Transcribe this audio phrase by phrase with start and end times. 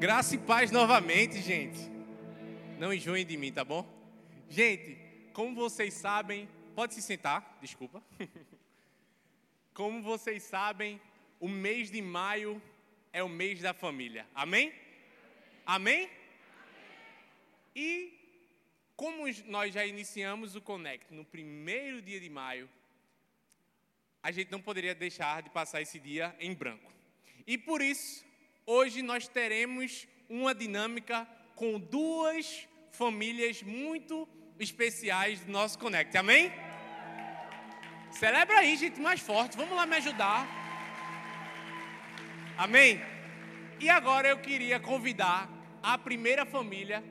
[0.00, 1.78] Graça e paz novamente, gente.
[2.78, 3.86] Não enjoem de mim, tá bom?
[4.48, 4.96] Gente,
[5.34, 8.02] como vocês sabem, pode se sentar, desculpa.
[9.74, 10.98] Como vocês sabem,
[11.38, 12.62] o mês de maio
[13.12, 14.26] é o mês da família.
[14.34, 14.72] Amém?
[15.66, 16.08] Amém?
[17.76, 18.18] E
[18.96, 22.70] como nós já iniciamos o Connect no primeiro dia de maio,
[24.22, 26.90] a gente não poderia deixar de passar esse dia em branco.
[27.46, 28.29] E por isso,
[28.70, 34.28] hoje nós teremos uma dinâmica com duas famílias muito
[34.60, 36.16] especiais do nosso Connect.
[36.16, 36.52] Amém?
[38.12, 39.56] Celebra aí, gente, mais forte.
[39.56, 40.46] Vamos lá me ajudar.
[42.56, 43.00] Amém?
[43.80, 45.50] E agora eu queria convidar
[45.82, 47.02] a primeira família.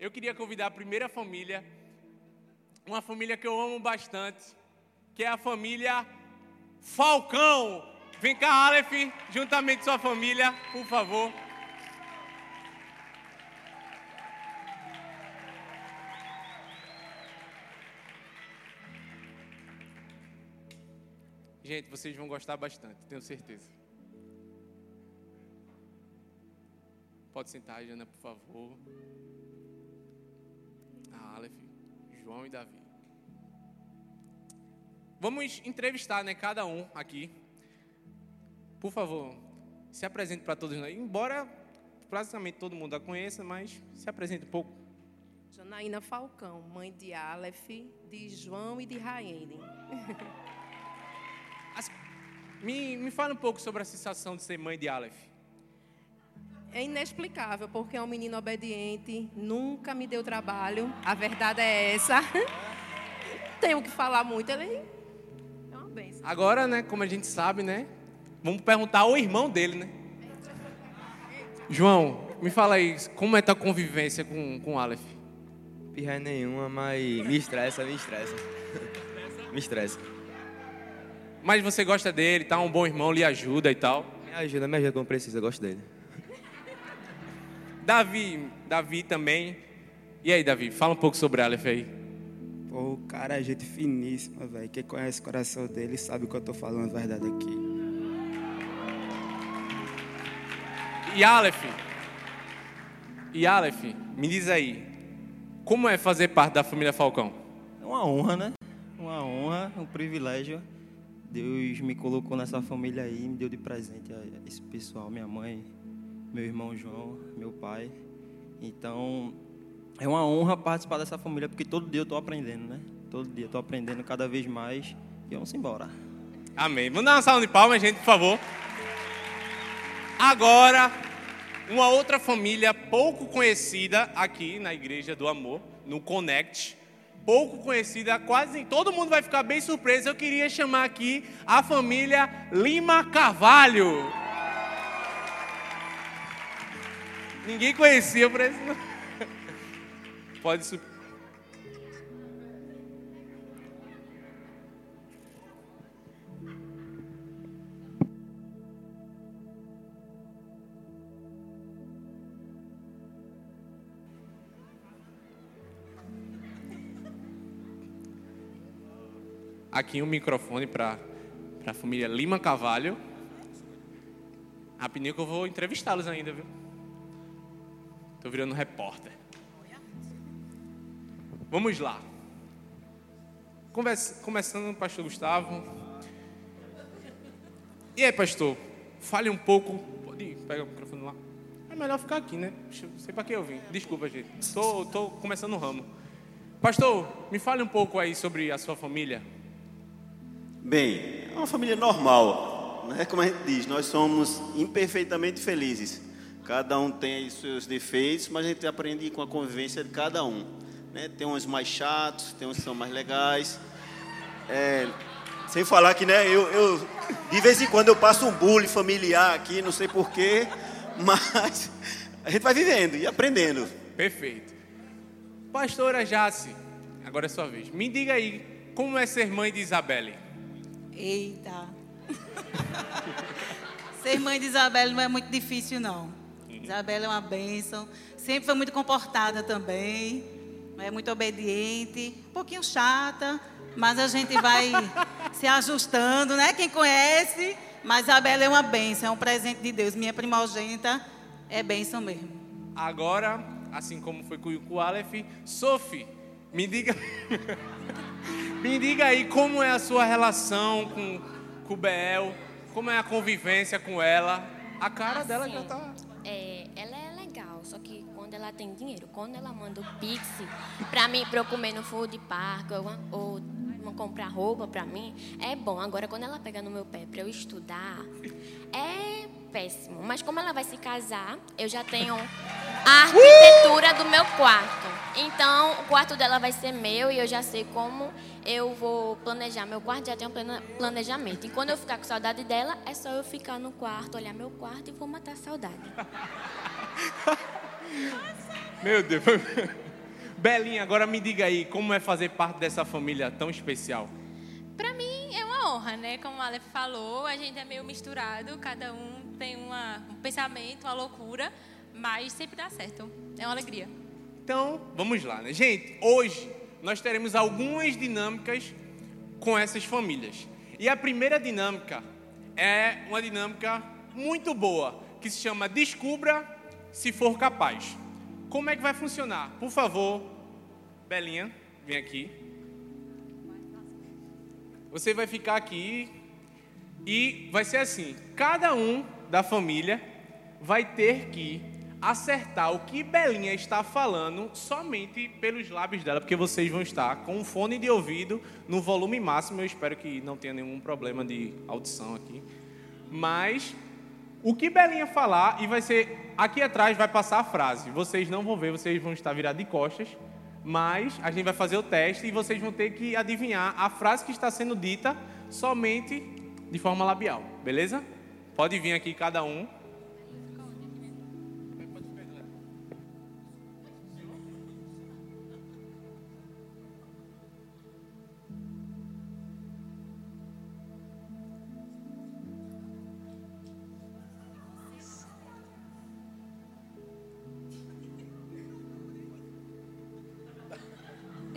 [0.00, 1.62] Eu queria convidar a primeira família,
[2.86, 4.56] uma família que eu amo bastante,
[5.14, 6.06] que é a família
[6.80, 7.97] Falcão.
[8.20, 8.90] Vem cá, Aleph,
[9.30, 11.32] juntamente com sua família, por favor.
[21.62, 23.70] Gente, vocês vão gostar bastante, tenho certeza.
[27.32, 28.76] Pode sentar, Jana, por favor.
[31.12, 31.52] Ah, Aleph,
[32.24, 32.80] João e Davi.
[35.20, 37.30] Vamos entrevistar, né, cada um aqui.
[38.80, 39.34] Por favor,
[39.90, 40.96] se apresente para todos nós.
[40.96, 41.48] Embora
[42.08, 44.72] praticamente todo mundo a conheça, mas se apresente um pouco.
[45.50, 47.68] Janaína Falcão, mãe de Aleph,
[48.08, 49.58] de João e de Raene.
[52.60, 55.14] Me, me fala um pouco sobre a sensação de ser mãe de Aleph.
[56.72, 60.92] É inexplicável, porque é um menino obediente, nunca me deu trabalho.
[61.04, 62.20] A verdade é essa.
[63.60, 64.74] Tenho que falar muito, ele
[65.70, 66.20] é uma benção.
[66.28, 67.86] Agora, né, como a gente sabe, né?
[68.42, 69.88] Vamos perguntar ao irmão dele, né?
[71.68, 75.00] João, me fala aí, como é tua convivência com, com Aleph?
[75.92, 78.34] Pirra nenhuma, mas me estressa, me estressa.
[79.52, 79.98] me estressa.
[81.42, 82.60] Mas você gosta dele, tá?
[82.60, 84.06] Um bom irmão, lhe ajuda e tal.
[84.24, 85.80] Me ajuda, me ajuda quando precisa, eu gosto dele.
[87.84, 89.56] Davi, Davi também.
[90.22, 91.86] E aí, Davi, fala um pouco sobre Aleph aí.
[92.68, 94.68] Pô, o cara é gente finíssima, velho.
[94.68, 97.67] Quem conhece o coração dele sabe o que eu tô falando a verdade aqui.
[101.18, 101.64] E Aleph,
[103.34, 103.82] e Aleph,
[104.16, 104.86] me diz aí,
[105.64, 107.32] como é fazer parte da família Falcão?
[107.82, 108.52] É uma honra, né?
[108.96, 110.62] Uma honra, um privilégio.
[111.28, 115.64] Deus me colocou nessa família aí, me deu de presente a esse pessoal, minha mãe,
[116.32, 117.90] meu irmão João, meu pai.
[118.62, 119.34] Então,
[119.98, 122.80] é uma honra participar dessa família, porque todo dia eu estou aprendendo, né?
[123.10, 124.94] Todo dia eu estou aprendendo cada vez mais.
[125.28, 125.90] E vamos embora.
[126.56, 126.88] Amém.
[126.90, 128.38] Vamos dar uma salva de palmas, gente, por favor.
[130.16, 131.07] Agora,
[131.70, 136.76] uma outra família pouco conhecida aqui na Igreja do Amor, no Connect.
[137.26, 140.08] Pouco conhecida, quase todo mundo vai ficar bem surpreso.
[140.08, 144.10] Eu queria chamar aqui a família Lima Carvalho.
[147.46, 148.76] Ninguém conhecia, isso.
[150.42, 150.87] Pode subir.
[169.78, 170.98] Aqui um microfone para
[171.64, 172.98] a família Lima Cavalho.
[174.76, 176.44] Rapidinho que eu vou entrevistá-los ainda, viu?
[178.16, 179.12] Estou virando repórter.
[181.48, 182.02] Vamos lá.
[183.72, 185.62] Conversa, começando, pastor Gustavo.
[187.96, 188.56] E aí, pastor?
[188.98, 189.78] Fale um pouco.
[190.04, 191.14] Pode ir, pega o microfone lá.
[191.70, 192.52] É melhor ficar aqui, né?
[192.82, 193.60] Não sei para que eu vim.
[193.70, 194.28] Desculpa, gente.
[194.40, 194.84] Estou,
[195.20, 195.84] começando o ramo.
[196.60, 199.22] Pastor, me fale um pouco aí sobre a sua família.
[200.68, 203.06] Bem, é uma família normal, né?
[203.06, 205.98] Como a gente diz, nós somos imperfeitamente felizes.
[206.44, 210.44] Cada um tem seus defeitos, mas a gente aprende com a convivência de cada um.
[210.92, 211.08] Né?
[211.08, 213.58] Tem uns mais chatos, tem uns que são mais legais.
[214.46, 214.86] É,
[215.48, 216.86] sem falar que, né, eu, eu,
[217.30, 220.46] de vez em quando eu passo um bullying familiar aqui, não sei porquê,
[221.00, 221.70] mas
[222.22, 223.66] a gente vai vivendo e aprendendo.
[223.96, 224.52] Perfeito.
[225.50, 226.54] Pastora Jace,
[227.06, 227.70] agora é sua vez.
[227.70, 228.44] Me diga aí,
[228.74, 230.27] como é ser mãe de Isabelle?
[230.98, 231.68] Eita.
[234.02, 236.12] Ser mãe de Isabelle não é muito difícil, não.
[236.50, 237.88] Isabelle é uma bênção.
[238.16, 240.24] Sempre foi muito comportada também.
[240.76, 242.14] É muito obediente.
[242.30, 243.40] Um pouquinho chata,
[243.76, 244.72] mas a gente vai
[245.32, 246.52] se ajustando, né?
[246.52, 249.94] Quem conhece, mas a Bela é uma bênção, é um presente de Deus.
[249.94, 251.00] Minha primogênita
[251.48, 252.28] é bênção mesmo.
[252.74, 253.40] Agora,
[253.72, 256.06] assim como foi com o Aleph, Sophie,
[256.52, 256.96] me diga.
[258.60, 261.20] me diga aí como é a sua relação com,
[261.66, 262.34] com o Bel,
[262.74, 264.48] como é a convivência com ela.
[264.80, 265.94] A cara dela Assim, já tá.
[266.24, 270.20] É, ela é legal, só que quando ela tem dinheiro, quando ela manda o Pix
[270.90, 272.66] pra mim, pra eu comer no food park
[273.10, 273.40] ou, ou
[273.94, 275.80] comprar roupa pra mim, é bom.
[275.80, 277.96] Agora, quando ela pega no meu pé pra eu estudar,
[278.70, 280.02] é péssimo.
[280.02, 282.14] Mas como ela vai se casar, eu já tenho
[282.84, 284.86] a arquitetura do meu quarto.
[285.16, 288.12] Então, o quarto dela vai ser meu e eu já sei como
[288.44, 291.46] eu vou planejar meu quarto, já tenho um planejamento.
[291.46, 294.50] E quando eu ficar com saudade dela, é só eu ficar no quarto, olhar meu
[294.50, 295.74] quarto e vou matar a saudade.
[298.82, 299.22] Meu Deus.
[300.38, 304.08] Belinha, agora me diga aí, como é fazer parte dessa família tão especial?
[304.76, 306.18] Pra mim é uma honra, né?
[306.18, 310.84] Como a Aleph falou, a gente é meio misturado, cada um tem uma, um pensamento,
[310.84, 311.52] uma loucura,
[311.92, 313.10] mas sempre dá certo.
[313.36, 313.88] É uma alegria.
[314.44, 315.52] Então, vamos lá, né?
[315.52, 316.48] Gente, hoje
[316.82, 318.72] nós teremos algumas dinâmicas
[319.40, 320.46] com essas famílias.
[320.78, 322.02] E a primeira dinâmica
[322.56, 323.82] é uma dinâmica
[324.14, 326.57] muito boa, que se chama Descubra
[326.92, 327.96] se for capaz.
[328.48, 329.50] Como é que vai funcionar?
[329.60, 330.22] Por favor,
[331.08, 331.52] Belinha,
[331.86, 332.30] vem aqui.
[334.90, 336.08] Você vai ficar aqui
[337.06, 340.02] e vai ser assim: cada um da família
[340.60, 341.62] vai ter que
[342.00, 347.36] acertar o que Belinha está falando somente pelos lábios dela, porque vocês vão estar com
[347.36, 349.60] um fone de ouvido no volume máximo.
[349.60, 352.42] Eu espero que não tenha nenhum problema de audição aqui.
[353.10, 353.74] Mas
[354.42, 357.90] o que Belinha falar, e vai ser aqui atrás vai passar a frase.
[357.90, 360.08] Vocês não vão ver, vocês vão estar virados de costas.
[360.64, 364.24] Mas a gente vai fazer o teste e vocês vão ter que adivinhar a frase
[364.24, 365.16] que está sendo dita
[365.48, 366.20] somente
[366.70, 368.04] de forma labial, beleza?
[368.54, 369.66] Pode vir aqui cada um.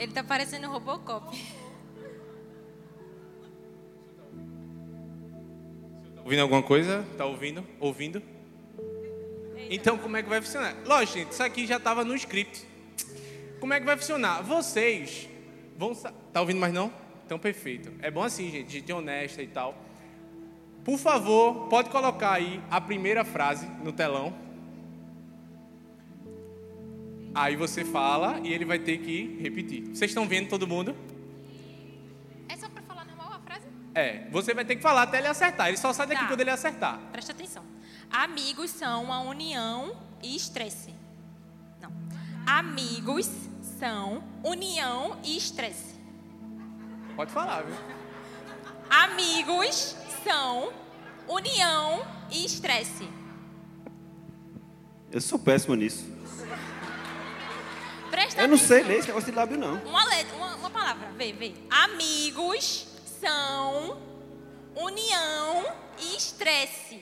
[0.02, 1.40] Ele tá parecendo um Robocop.
[6.24, 7.06] Ouvindo alguma coisa?
[7.16, 7.64] Tá ouvindo?
[7.80, 8.20] Ouvindo?
[9.70, 10.76] Então, como é que vai funcionar?
[10.86, 12.66] Lógico, gente, isso aqui já estava no script.
[13.60, 14.42] Como é que vai funcionar?
[14.42, 15.30] Vocês
[15.78, 15.94] vão.
[15.94, 16.92] Tá ouvindo mais não?
[17.24, 17.94] Então, perfeito.
[18.02, 19.76] É bom assim, gente, gente honesta e tal.
[20.84, 24.34] Por favor, pode colocar aí a primeira frase no telão.
[27.34, 29.84] Aí você fala e ele vai ter que repetir.
[29.88, 30.96] Vocês estão vendo todo mundo?
[32.50, 33.66] É só pra falar normal a frase?
[33.96, 35.70] É, você vai ter que falar até ele acertar.
[35.70, 36.28] Ele só sai daqui Tá.
[36.28, 37.00] quando ele acertar.
[37.12, 37.64] Presta atenção.
[38.12, 40.94] Amigos são uma união e estresse.
[41.82, 41.92] Não.
[42.46, 43.30] Amigos
[43.80, 45.96] são união e estresse.
[47.16, 47.76] Pode falar, viu?
[48.90, 50.74] Amigos são
[51.30, 53.08] união e estresse.
[55.10, 56.06] Eu sou péssimo nisso.
[58.12, 58.90] Presta Eu não sei atenção.
[58.92, 59.76] ler esse negócio de lábio, não.
[59.86, 61.54] Uma letra, uma, uma palavra, vê, vê.
[61.70, 62.88] Amigos
[63.20, 64.02] são
[64.76, 65.66] união
[66.00, 67.02] e estresse.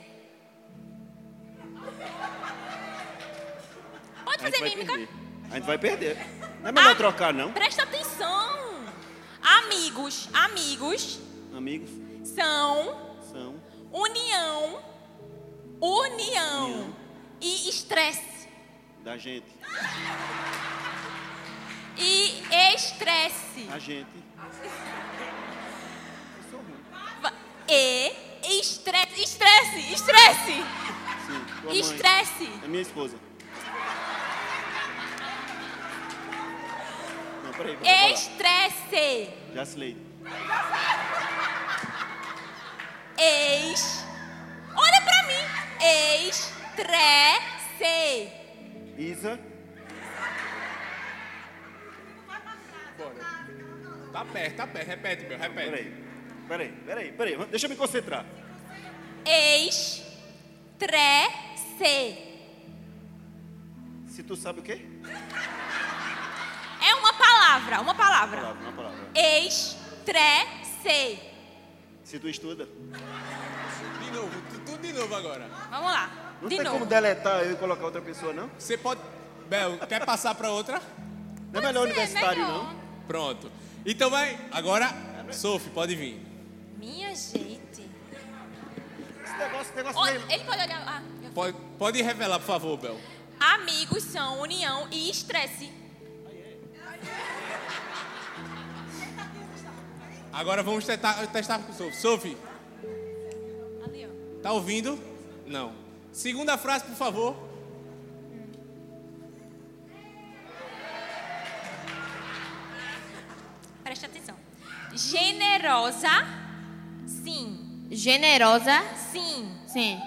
[4.23, 4.91] Pode fazer mímica?
[4.93, 5.09] perder.
[5.51, 6.17] A gente vai perder.
[6.61, 7.51] Não é melhor trocar, não?
[7.51, 8.59] Presta atenção.
[9.41, 11.19] Amigos, amigos
[11.55, 11.89] Amigos
[12.23, 13.55] são são
[13.91, 14.81] união,
[15.81, 16.93] união
[17.41, 18.47] e estresse.
[19.03, 19.47] da gente.
[21.99, 22.43] E
[22.75, 23.67] estresse.
[23.71, 24.07] A gente.
[27.21, 27.33] Va-
[27.67, 28.11] E
[28.59, 30.53] estresse, estresse, estresse.
[30.53, 30.65] Sim.
[31.61, 31.79] Tua mãe.
[31.79, 32.49] Estresse.
[32.63, 33.17] É minha esposa.
[37.43, 37.77] Não, peraí.
[37.77, 38.15] peraí, vai lá.
[38.15, 39.29] Estresse.
[39.53, 39.99] Jacileide.
[43.17, 44.05] Ex.
[44.75, 45.43] Olha pra mim.
[46.29, 48.29] Estresse.
[48.97, 49.39] Isa.
[54.11, 54.87] Tá perto, tá perto.
[54.87, 55.69] Repete, meu, repete.
[55.69, 55.93] Peraí.
[56.47, 57.37] Peraí, peraí, peraí.
[57.49, 58.25] Deixa eu me concentrar.
[60.79, 62.17] Estresse.
[64.07, 64.81] Se tu sabe o quê?
[66.81, 68.41] É uma palavra, uma palavra.
[68.41, 68.99] Palavra, uma palavra.
[69.47, 71.19] Estresse.
[72.03, 72.65] Se tu estuda.
[72.65, 75.47] De novo, tu- tudo de novo agora.
[75.69, 76.09] Vamos lá.
[76.41, 76.79] Não De tem novo.
[76.79, 78.49] como deletar eu e colocar outra pessoa, não?
[78.57, 79.01] Você pode.
[79.47, 80.81] Bel, quer passar pra outra?
[81.51, 82.63] Não é melhor ser, universitário, melhor.
[82.73, 82.79] não?
[83.07, 83.51] Pronto.
[83.85, 84.37] Então vai.
[84.51, 84.89] Agora
[85.31, 86.19] Sophie, pode vir.
[86.77, 87.89] Minha gente.
[89.23, 90.83] Esse negócio, esse negócio Olha, ele pode olhar.
[90.87, 91.01] Ah,
[91.33, 92.99] Pode, pode revelar, por favor, Bel.
[93.39, 95.71] amigos são união e estresse.
[100.31, 101.93] Agora vamos testar, testar com Sophie.
[101.99, 102.37] Sophie,
[103.85, 104.41] Ali, ó.
[104.41, 104.99] tá ouvindo?
[105.45, 105.73] Não.
[106.11, 107.35] Segunda frase, por favor.
[114.99, 116.27] Generosa.
[117.07, 117.57] Sim.
[117.89, 118.83] Generosa.
[119.11, 119.49] Sim.
[119.65, 119.97] Sim.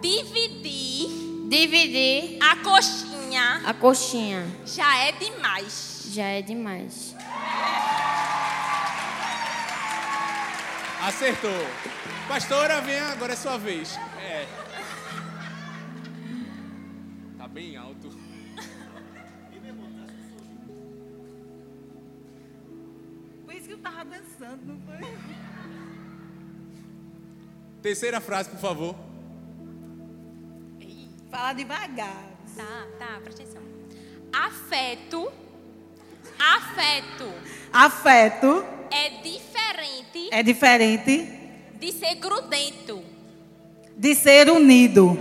[0.00, 1.08] Dividir
[1.48, 4.46] Dividir a coxinha a coxinha.
[4.64, 6.06] já é demais.
[6.12, 7.14] Já é demais.
[11.06, 11.50] Acertou.
[12.26, 13.96] Pastora, vem, agora é sua vez.
[14.20, 14.46] É.
[17.38, 17.95] Tá bem alto.
[23.86, 25.16] Por isso que eu tava dançando, não foi?
[27.82, 28.96] Terceira frase, por favor.
[31.30, 32.24] Fala devagar.
[32.56, 33.62] Tá, tá, presta atenção.
[34.32, 35.32] Afeto.
[36.38, 37.32] Afeto
[37.72, 41.26] Afeto é diferente é diferente
[41.78, 43.02] de ser grudento.
[43.96, 45.18] de ser unido.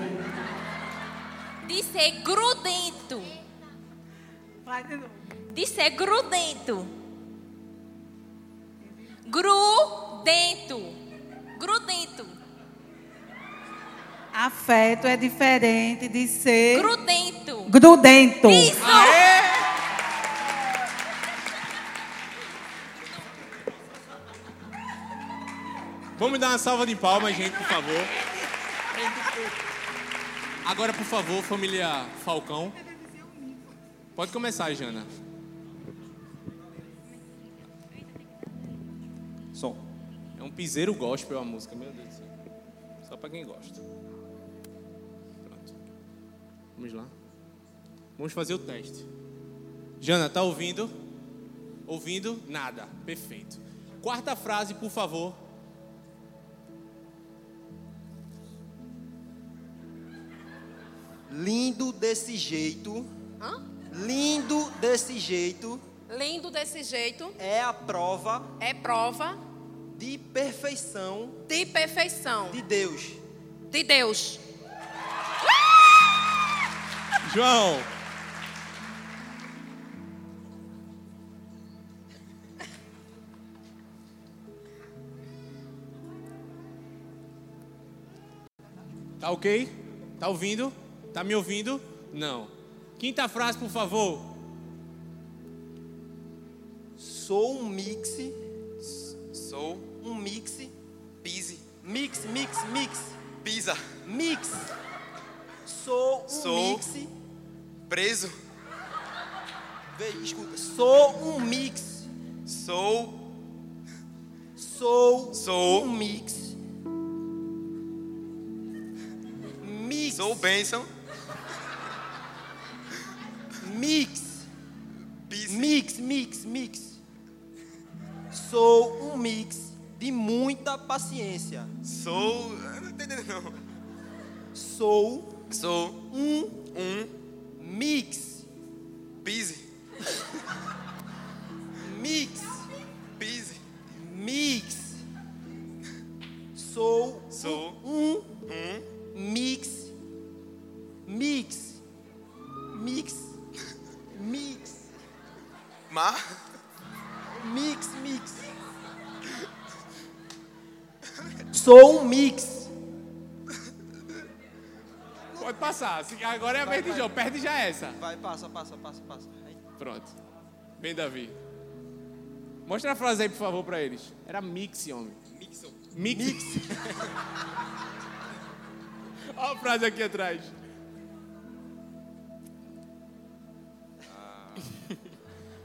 [1.68, 3.22] De ser grudento.
[4.66, 5.10] Vai de novo.
[5.54, 7.05] De ser grudento.
[9.28, 10.94] Grudento.
[11.60, 12.26] Grudento.
[14.34, 17.64] Afeto é diferente de ser Grudento.
[17.70, 18.50] grudento.
[18.50, 18.82] Isso!
[26.18, 28.06] Vamos dar uma salva de palmas, gente, por favor.
[30.66, 32.72] Agora, por favor, família Falcão.
[34.16, 35.06] Pode começar, Jana.
[40.46, 42.26] Um piseiro gospel a música, meu Deus do céu.
[43.10, 43.82] Só pra quem gosta.
[45.44, 45.74] Pronto.
[46.78, 47.08] Vamos lá.
[48.16, 49.06] Vamos fazer o teste.
[50.00, 50.90] Jana, tá ouvindo?
[51.88, 52.40] Ouvindo?
[52.48, 52.88] Nada.
[53.06, 53.60] Perfeito.
[54.02, 55.34] Quarta frase, por favor.
[61.32, 63.04] Lindo desse jeito.
[63.42, 63.64] Hã?
[63.92, 69.38] Lindo desse jeito Lindo desse jeito é a prova é prova
[69.98, 73.14] de perfeição de perfeição de Deus.
[73.70, 74.40] de Deus.
[77.34, 77.82] João.
[89.20, 89.68] Tá ok?
[90.20, 90.72] Tá ouvindo?
[91.12, 91.82] Tá me ouvindo?
[92.14, 92.48] Não.
[93.00, 94.22] Quinta frase, por favor.
[96.96, 98.20] Sou um mix.
[99.56, 100.60] Sou um mix.
[101.24, 101.58] Pise.
[101.82, 103.00] Mix, mix, mix.
[103.42, 103.74] Pisa.
[104.06, 104.52] Mix.
[105.66, 106.90] Sou um Sou- mix.
[107.88, 108.30] Preso.
[109.98, 110.58] Vê, escuta.
[110.58, 112.04] Sou um mix.
[112.46, 113.18] Sou.
[114.58, 115.86] Sou, Sou.
[115.86, 116.36] um mix.
[119.64, 120.16] Mix.
[120.16, 120.86] Sou bênção.
[123.74, 124.46] Mix.
[125.30, 125.56] Pise.
[125.56, 126.95] Mix, mix, mix.
[128.50, 131.68] Sou um mix de muita paciência.
[131.84, 132.50] Sou.
[132.50, 133.54] Não tô entendendo, não.
[134.54, 137.08] Sou Sou um um
[137.62, 138.46] mix.
[139.24, 139.66] pise.
[142.02, 142.42] Mix.
[143.18, 143.56] Pise.
[144.14, 144.96] Mix.
[146.56, 147.75] Sou Sou
[161.66, 162.70] Sou um mix.
[165.40, 166.06] Pode passar.
[166.26, 167.10] Agora é a vez de João.
[167.10, 167.90] Perde já essa.
[168.00, 169.28] Vai, passa, passa, passa, passa.
[169.48, 169.58] Aí.
[169.80, 170.06] Pronto.
[170.80, 171.28] Bem, Davi.
[172.68, 174.14] Mostra a frase aí, por favor, pra eles.
[174.28, 175.18] Era mix, homem.
[175.40, 175.74] Mixon.
[175.96, 176.36] Mix.
[179.36, 180.44] Olha a frase aqui atrás.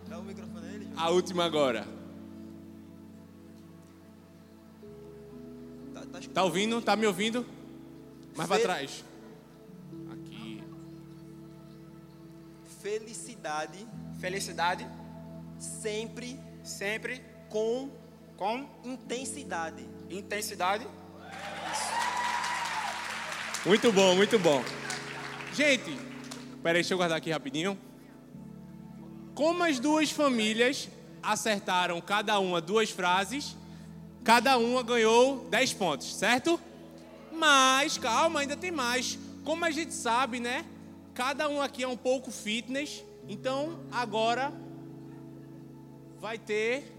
[0.08, 0.88] Dá o microfone a ele.
[0.96, 1.99] A última agora.
[6.40, 6.80] Tá, ouvindo?
[6.80, 7.44] Tá me ouvindo?
[8.34, 9.04] Mais pra Fe- trás.
[10.10, 10.64] Aqui.
[12.80, 13.86] Felicidade
[14.18, 14.88] Felicidade
[15.58, 17.20] sempre sempre
[17.50, 17.90] com
[18.38, 19.86] com intensidade.
[20.08, 20.86] intensidade.
[23.66, 24.64] Muito bom, muito bom.
[25.52, 25.94] Gente,
[26.62, 27.78] peraí, deixa eu guardar aqui rapidinho.
[29.34, 30.88] Como as duas famílias
[31.22, 33.54] acertaram cada uma duas frases,
[34.24, 36.60] cada uma ganhou 10 pontos, certo?
[37.32, 39.18] Mas, calma, ainda tem mais.
[39.44, 40.64] Como a gente sabe, né?
[41.14, 43.04] Cada um aqui é um pouco fitness.
[43.28, 44.52] Então, agora
[46.18, 46.92] vai ter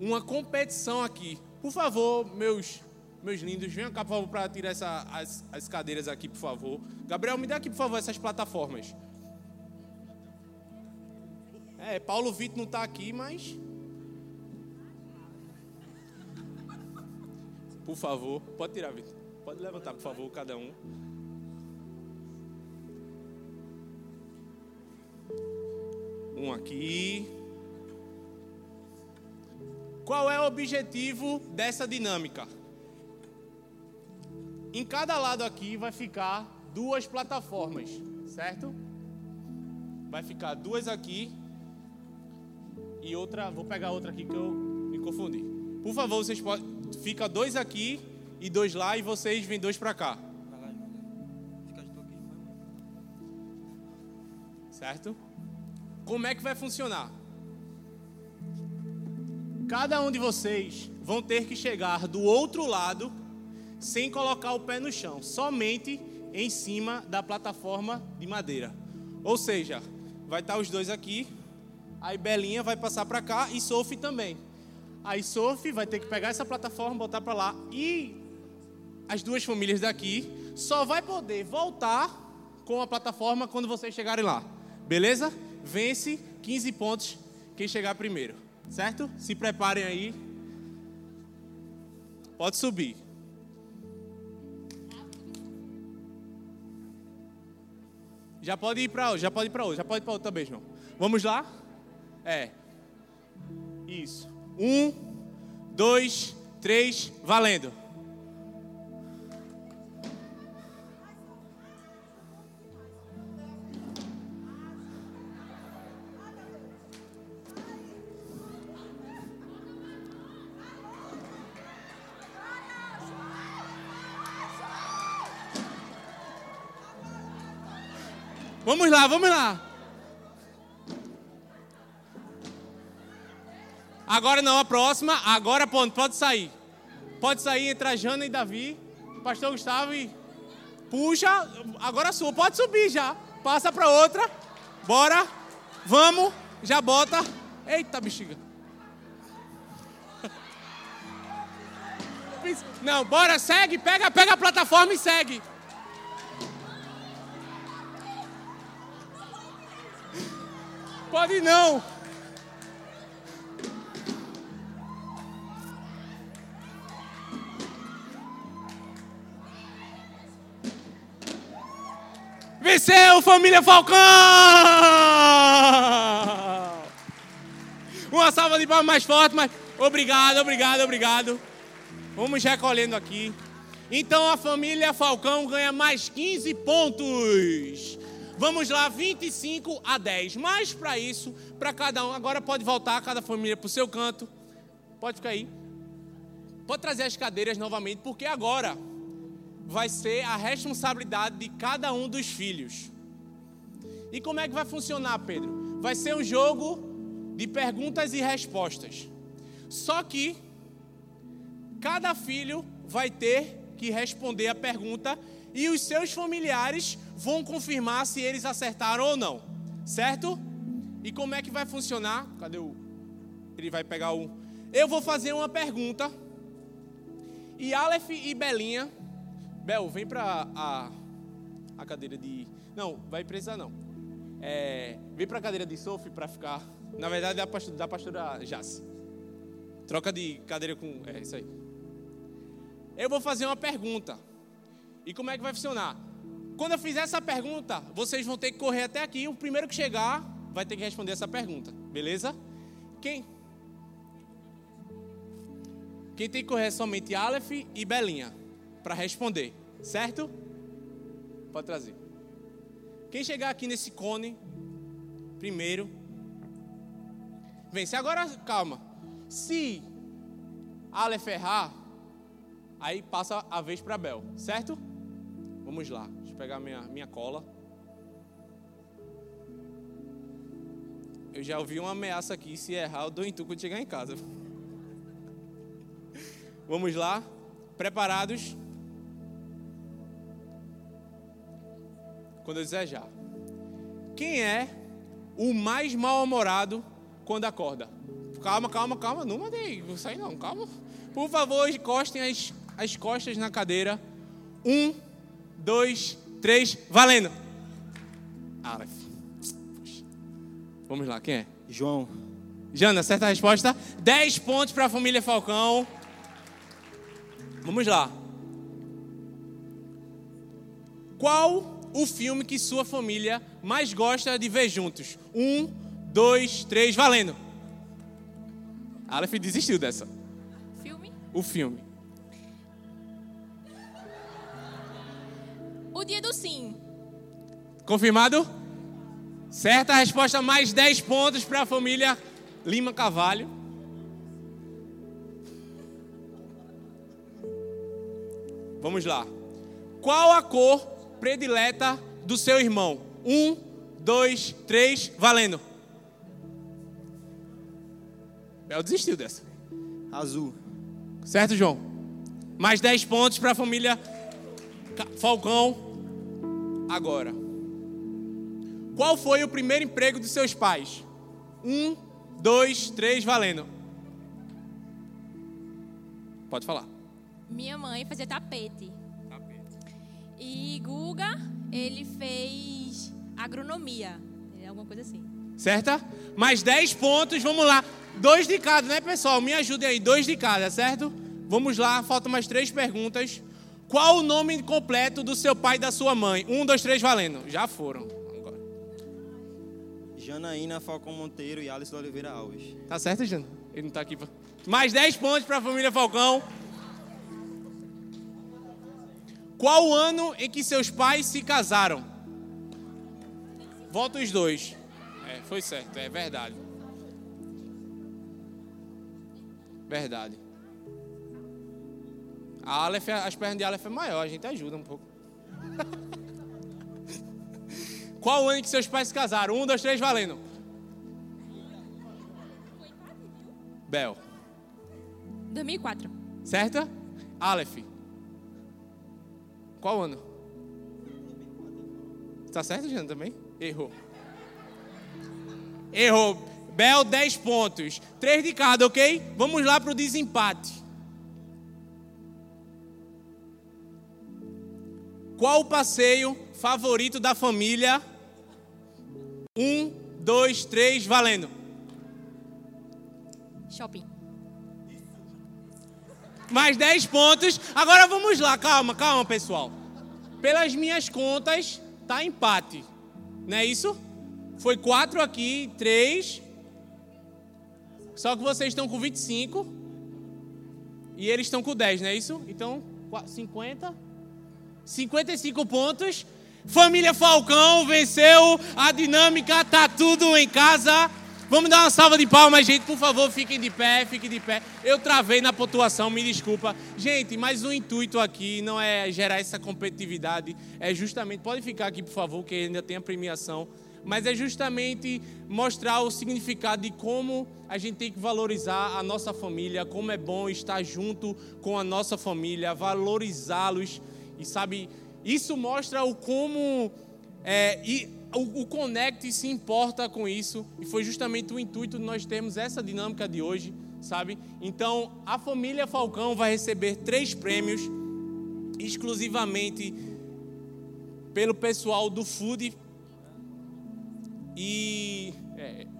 [0.00, 1.38] uma competição aqui.
[1.60, 2.80] Por favor, meus
[3.22, 6.80] meus lindos, venham cá, por favor, para tirar essa, as, as cadeiras aqui, por favor.
[7.06, 8.94] Gabriel, me dá aqui, por favor, essas plataformas.
[11.78, 13.56] É, Paulo Vitor não está aqui, mas.
[17.84, 19.14] Por favor, pode tirar, Vitor.
[19.44, 20.72] Pode levantar, por favor, cada um.
[26.36, 27.26] Um aqui.
[30.04, 32.46] Qual é o objetivo dessa dinâmica?
[34.72, 37.90] Em cada lado aqui vai ficar duas plataformas,
[38.26, 38.74] certo?
[40.10, 41.30] Vai ficar duas aqui
[43.02, 43.50] e outra.
[43.50, 45.44] Vou pegar outra aqui que eu me confundi.
[45.82, 46.81] Por favor, vocês podem.
[46.96, 48.00] Fica dois aqui
[48.40, 50.18] e dois lá e vocês vêm dois para cá.
[54.70, 55.16] Certo?
[56.04, 57.10] Como é que vai funcionar?
[59.68, 63.12] Cada um de vocês vão ter que chegar do outro lado
[63.78, 66.00] sem colocar o pé no chão, somente
[66.32, 68.74] em cima da plataforma de madeira.
[69.24, 69.82] Ou seja,
[70.26, 71.26] vai estar os dois aqui,
[72.00, 74.36] aí Belinha vai passar para cá e Sophie também.
[75.04, 78.16] Aí Sophie vai ter que pegar essa plataforma, botar para lá e
[79.08, 82.08] as duas famílias daqui só vai poder voltar
[82.64, 84.44] com a plataforma quando vocês chegarem lá.
[84.86, 85.32] Beleza?
[85.64, 87.18] Vence 15 pontos
[87.56, 88.34] quem chegar primeiro.
[88.68, 89.10] Certo?
[89.18, 90.14] Se preparem aí.
[92.38, 92.96] Pode subir.
[98.40, 100.44] Já pode ir para já pode ir para outro, já pode ir para outro também,
[100.44, 100.62] João.
[100.98, 101.46] Vamos lá?
[102.24, 102.50] É.
[103.86, 104.31] Isso.
[104.58, 104.92] Um,
[105.74, 107.72] dois, três, valendo.
[128.64, 129.71] Vamos lá, vamos lá.
[134.12, 135.18] Agora não, a próxima.
[135.24, 136.50] Agora ponto, pode sair.
[137.18, 138.78] Pode sair, entra Jana e Davi.
[139.24, 140.10] Pastor Gustavo e.
[140.90, 141.30] Puxa,
[141.80, 142.30] agora sua.
[142.30, 143.16] Pode subir já.
[143.42, 144.30] Passa para outra.
[144.86, 145.26] Bora.
[145.86, 146.30] Vamos.
[146.62, 147.24] Já bota.
[147.66, 148.36] Eita, bexiga.
[152.82, 153.78] Não, bora, segue.
[153.78, 155.42] Pega, pega a plataforma e segue.
[161.10, 161.82] Pode não.
[172.84, 173.96] Venceu, família Falcão!
[178.10, 181.40] Uma salva de palmas mais forte, mas obrigado, obrigado, obrigado.
[182.16, 183.32] Vamos recolhendo aqui.
[183.88, 187.98] Então a família Falcão ganha mais 15 pontos.
[188.36, 190.34] Vamos lá, 25 a 10.
[190.34, 194.28] Mas para isso, para cada um, agora pode voltar cada família para o seu canto.
[194.98, 195.48] Pode ficar aí.
[196.66, 198.76] Pode trazer as cadeiras novamente, porque agora
[199.66, 202.90] vai ser a responsabilidade de cada um dos filhos.
[204.12, 205.80] E como é que vai funcionar, Pedro?
[205.80, 209.08] Vai ser um jogo de perguntas e respostas.
[209.68, 210.36] Só que
[211.80, 215.18] cada filho vai ter que responder a pergunta
[215.54, 219.42] e os seus familiares vão confirmar se eles acertaram ou não,
[219.84, 220.38] certo?
[221.02, 222.26] E como é que vai funcionar?
[222.38, 222.76] Cadê o.
[223.58, 224.30] Ele vai pegar o.
[224.72, 226.10] Eu vou fazer uma pergunta.
[227.58, 228.88] E Aleph e Belinha.
[229.64, 230.90] Bel, vem para a,
[231.78, 232.48] a cadeira de.
[232.74, 233.72] Não, vai precisar não.
[234.40, 236.60] É, vem para a cadeira de Sophie para ficar.
[236.98, 238.82] Na verdade, da pastora, da pastora Jace.
[239.86, 241.02] Troca de cadeira com.
[241.06, 241.46] É isso aí.
[242.96, 244.18] Eu vou fazer uma pergunta.
[245.06, 245.96] E como é que vai funcionar?
[246.56, 249.28] Quando eu fizer essa pergunta, vocês vão ter que correr até aqui.
[249.28, 250.22] O primeiro que chegar
[250.52, 252.34] vai ter que responder essa pergunta, beleza?
[253.00, 253.24] Quem?
[256.16, 258.41] Quem tem que correr é somente Aleph e Belinha
[258.82, 260.30] para responder, certo?
[261.52, 261.94] Pode trazer.
[263.10, 264.36] Quem chegar aqui nesse cone,
[265.38, 265.88] primeiro,
[267.70, 267.94] vence.
[267.94, 268.80] Agora, calma.
[269.28, 269.82] Se
[270.90, 271.72] Aleph errar,
[272.80, 274.78] aí passa a vez para Bel, certo?
[275.64, 276.08] Vamos lá.
[276.18, 277.44] Deixa eu pegar minha, minha cola.
[281.34, 283.86] Eu já ouvi uma ameaça aqui, se errar, eu dou em tu quando chegar em
[283.86, 284.16] casa.
[286.68, 287.22] Vamos lá?
[287.78, 288.56] Preparados?
[292.44, 293.02] Quando eu já.
[294.16, 294.68] Quem é
[295.36, 296.84] o mais mal-humorado
[297.24, 297.88] quando acorda?
[298.42, 299.24] Calma, calma, calma.
[299.24, 300.66] Não mandei sair não, calma.
[301.14, 304.00] Por favor, encostem as, as costas na cadeira.
[304.64, 304.94] Um,
[305.58, 307.30] dois, três, valendo.
[308.62, 308.90] Aleph.
[310.88, 311.46] Vamos lá, quem é?
[311.68, 312.08] João.
[312.74, 313.76] Jana, certa resposta.
[314.00, 315.86] 10 pontos para a família Falcão.
[317.62, 318.10] Vamos lá.
[321.18, 325.18] Qual o filme que sua família mais gosta de ver juntos?
[325.34, 325.68] Um,
[326.12, 327.36] dois, três, valendo.
[329.08, 330.08] Aleph desistiu dessa.
[330.82, 331.12] Filme?
[331.34, 331.78] O filme.
[335.92, 336.74] O Dia do Sim.
[337.84, 338.48] Confirmado?
[339.50, 342.16] Certa resposta, mais 10 pontos para a família
[342.64, 343.48] Lima Cavalho.
[348.80, 349.26] Vamos lá.
[350.00, 350.80] Qual a cor
[351.22, 353.00] predileta do seu irmão?
[353.24, 353.56] Um,
[354.00, 355.60] dois, três, valendo.
[358.66, 359.44] Bel desistiu dessa.
[360.10, 360.52] Azul.
[361.24, 361.78] Certo, João?
[362.58, 363.96] Mais 10 pontos para a família
[365.20, 365.76] Falcão.
[366.90, 367.32] Agora.
[368.96, 371.04] Qual foi o primeiro emprego dos seus pais?
[371.64, 371.96] Um,
[372.40, 373.64] dois, três, valendo.
[376.50, 376.84] Pode falar.
[377.48, 378.92] Minha mãe fazia tapete.
[380.42, 384.20] E Guga, ele fez agronomia.
[384.60, 385.22] É alguma coisa assim.
[385.56, 386.00] Certa?
[386.36, 387.84] Mais 10 pontos, vamos lá.
[388.16, 389.40] Dois de cada, né, pessoal?
[389.40, 391.12] Me ajudem aí, dois de cada, certo?
[391.48, 393.40] Vamos lá, faltam mais três perguntas.
[393.88, 396.44] Qual o nome completo do seu pai e da sua mãe?
[396.48, 397.48] Um, dois, três, valendo.
[397.48, 398.08] Já foram.
[398.36, 398.56] Agora.
[400.16, 402.76] Janaína Falcão Monteiro e Alisson Oliveira Alves.
[402.88, 403.46] Tá certo, Jana?
[403.72, 404.16] Ele não tá aqui.
[404.16, 404.26] Pra...
[404.66, 406.42] Mais 10 pontos para a família Falcão.
[409.62, 412.04] Qual o ano em que seus pais se casaram?
[413.92, 414.76] Volta os dois.
[415.28, 416.56] É, foi certo, é verdade.
[419.86, 420.36] Verdade.
[422.64, 425.04] A Aleph, as pernas de Aleph é maior, a gente ajuda um pouco.
[428.20, 429.54] Qual o ano em que seus pais se casaram?
[429.54, 430.40] Um, dois, três, valendo.
[433.88, 434.16] Bel.
[435.52, 436.10] 2004.
[436.42, 436.88] Certa?
[437.38, 437.91] Aleph.
[439.82, 440.16] Qual ano?
[442.52, 443.34] Tá certo, Jana, também?
[443.60, 443.90] Errou.
[445.92, 446.38] Errou.
[446.76, 448.00] Bel, 10 pontos.
[448.20, 449.20] 3 de cada, ok?
[449.36, 450.72] Vamos lá para o desempate.
[455.36, 458.00] Qual o passeio favorito da família?
[459.58, 461.50] Um, dois, três, valendo.
[463.68, 464.11] Shopping.
[466.52, 467.58] Mais 10 pontos.
[467.74, 469.70] Agora vamos lá, calma, calma, pessoal.
[470.40, 472.84] Pelas minhas contas, tá empate.
[473.46, 473.96] Não é isso?
[474.58, 476.42] Foi 4 aqui, 3.
[478.14, 479.66] Só que vocês estão com 25.
[481.16, 482.42] E eles estão com 10, não é isso?
[482.46, 483.94] Então, qua- 50.
[484.84, 486.26] 55 pontos.
[486.66, 491.10] Família Falcão venceu a dinâmica, tá tudo em casa.
[491.52, 494.62] Vamos dar uma salva de palmas, gente, por favor, fiquem de pé, fiquem de pé.
[494.82, 496.74] Eu travei na pontuação, me desculpa.
[496.96, 502.02] Gente, mas o intuito aqui não é gerar essa competitividade, é justamente, pode ficar aqui,
[502.02, 503.68] por favor, que ainda tem a premiação,
[504.02, 509.34] mas é justamente mostrar o significado de como a gente tem que valorizar a nossa
[509.34, 514.00] família, como é bom estar junto com a nossa família, valorizá-los.
[514.38, 514.88] E sabe,
[515.22, 516.90] isso mostra o como
[517.44, 520.66] é, e o, o se importa com isso.
[520.80, 524.38] E foi justamente o intuito de nós termos essa dinâmica de hoje, sabe?
[524.60, 527.80] Então, a família Falcão vai receber três prêmios
[528.78, 529.94] exclusivamente
[531.32, 532.76] pelo pessoal do Food.
[534.56, 535.34] E.
[535.56, 535.86] é.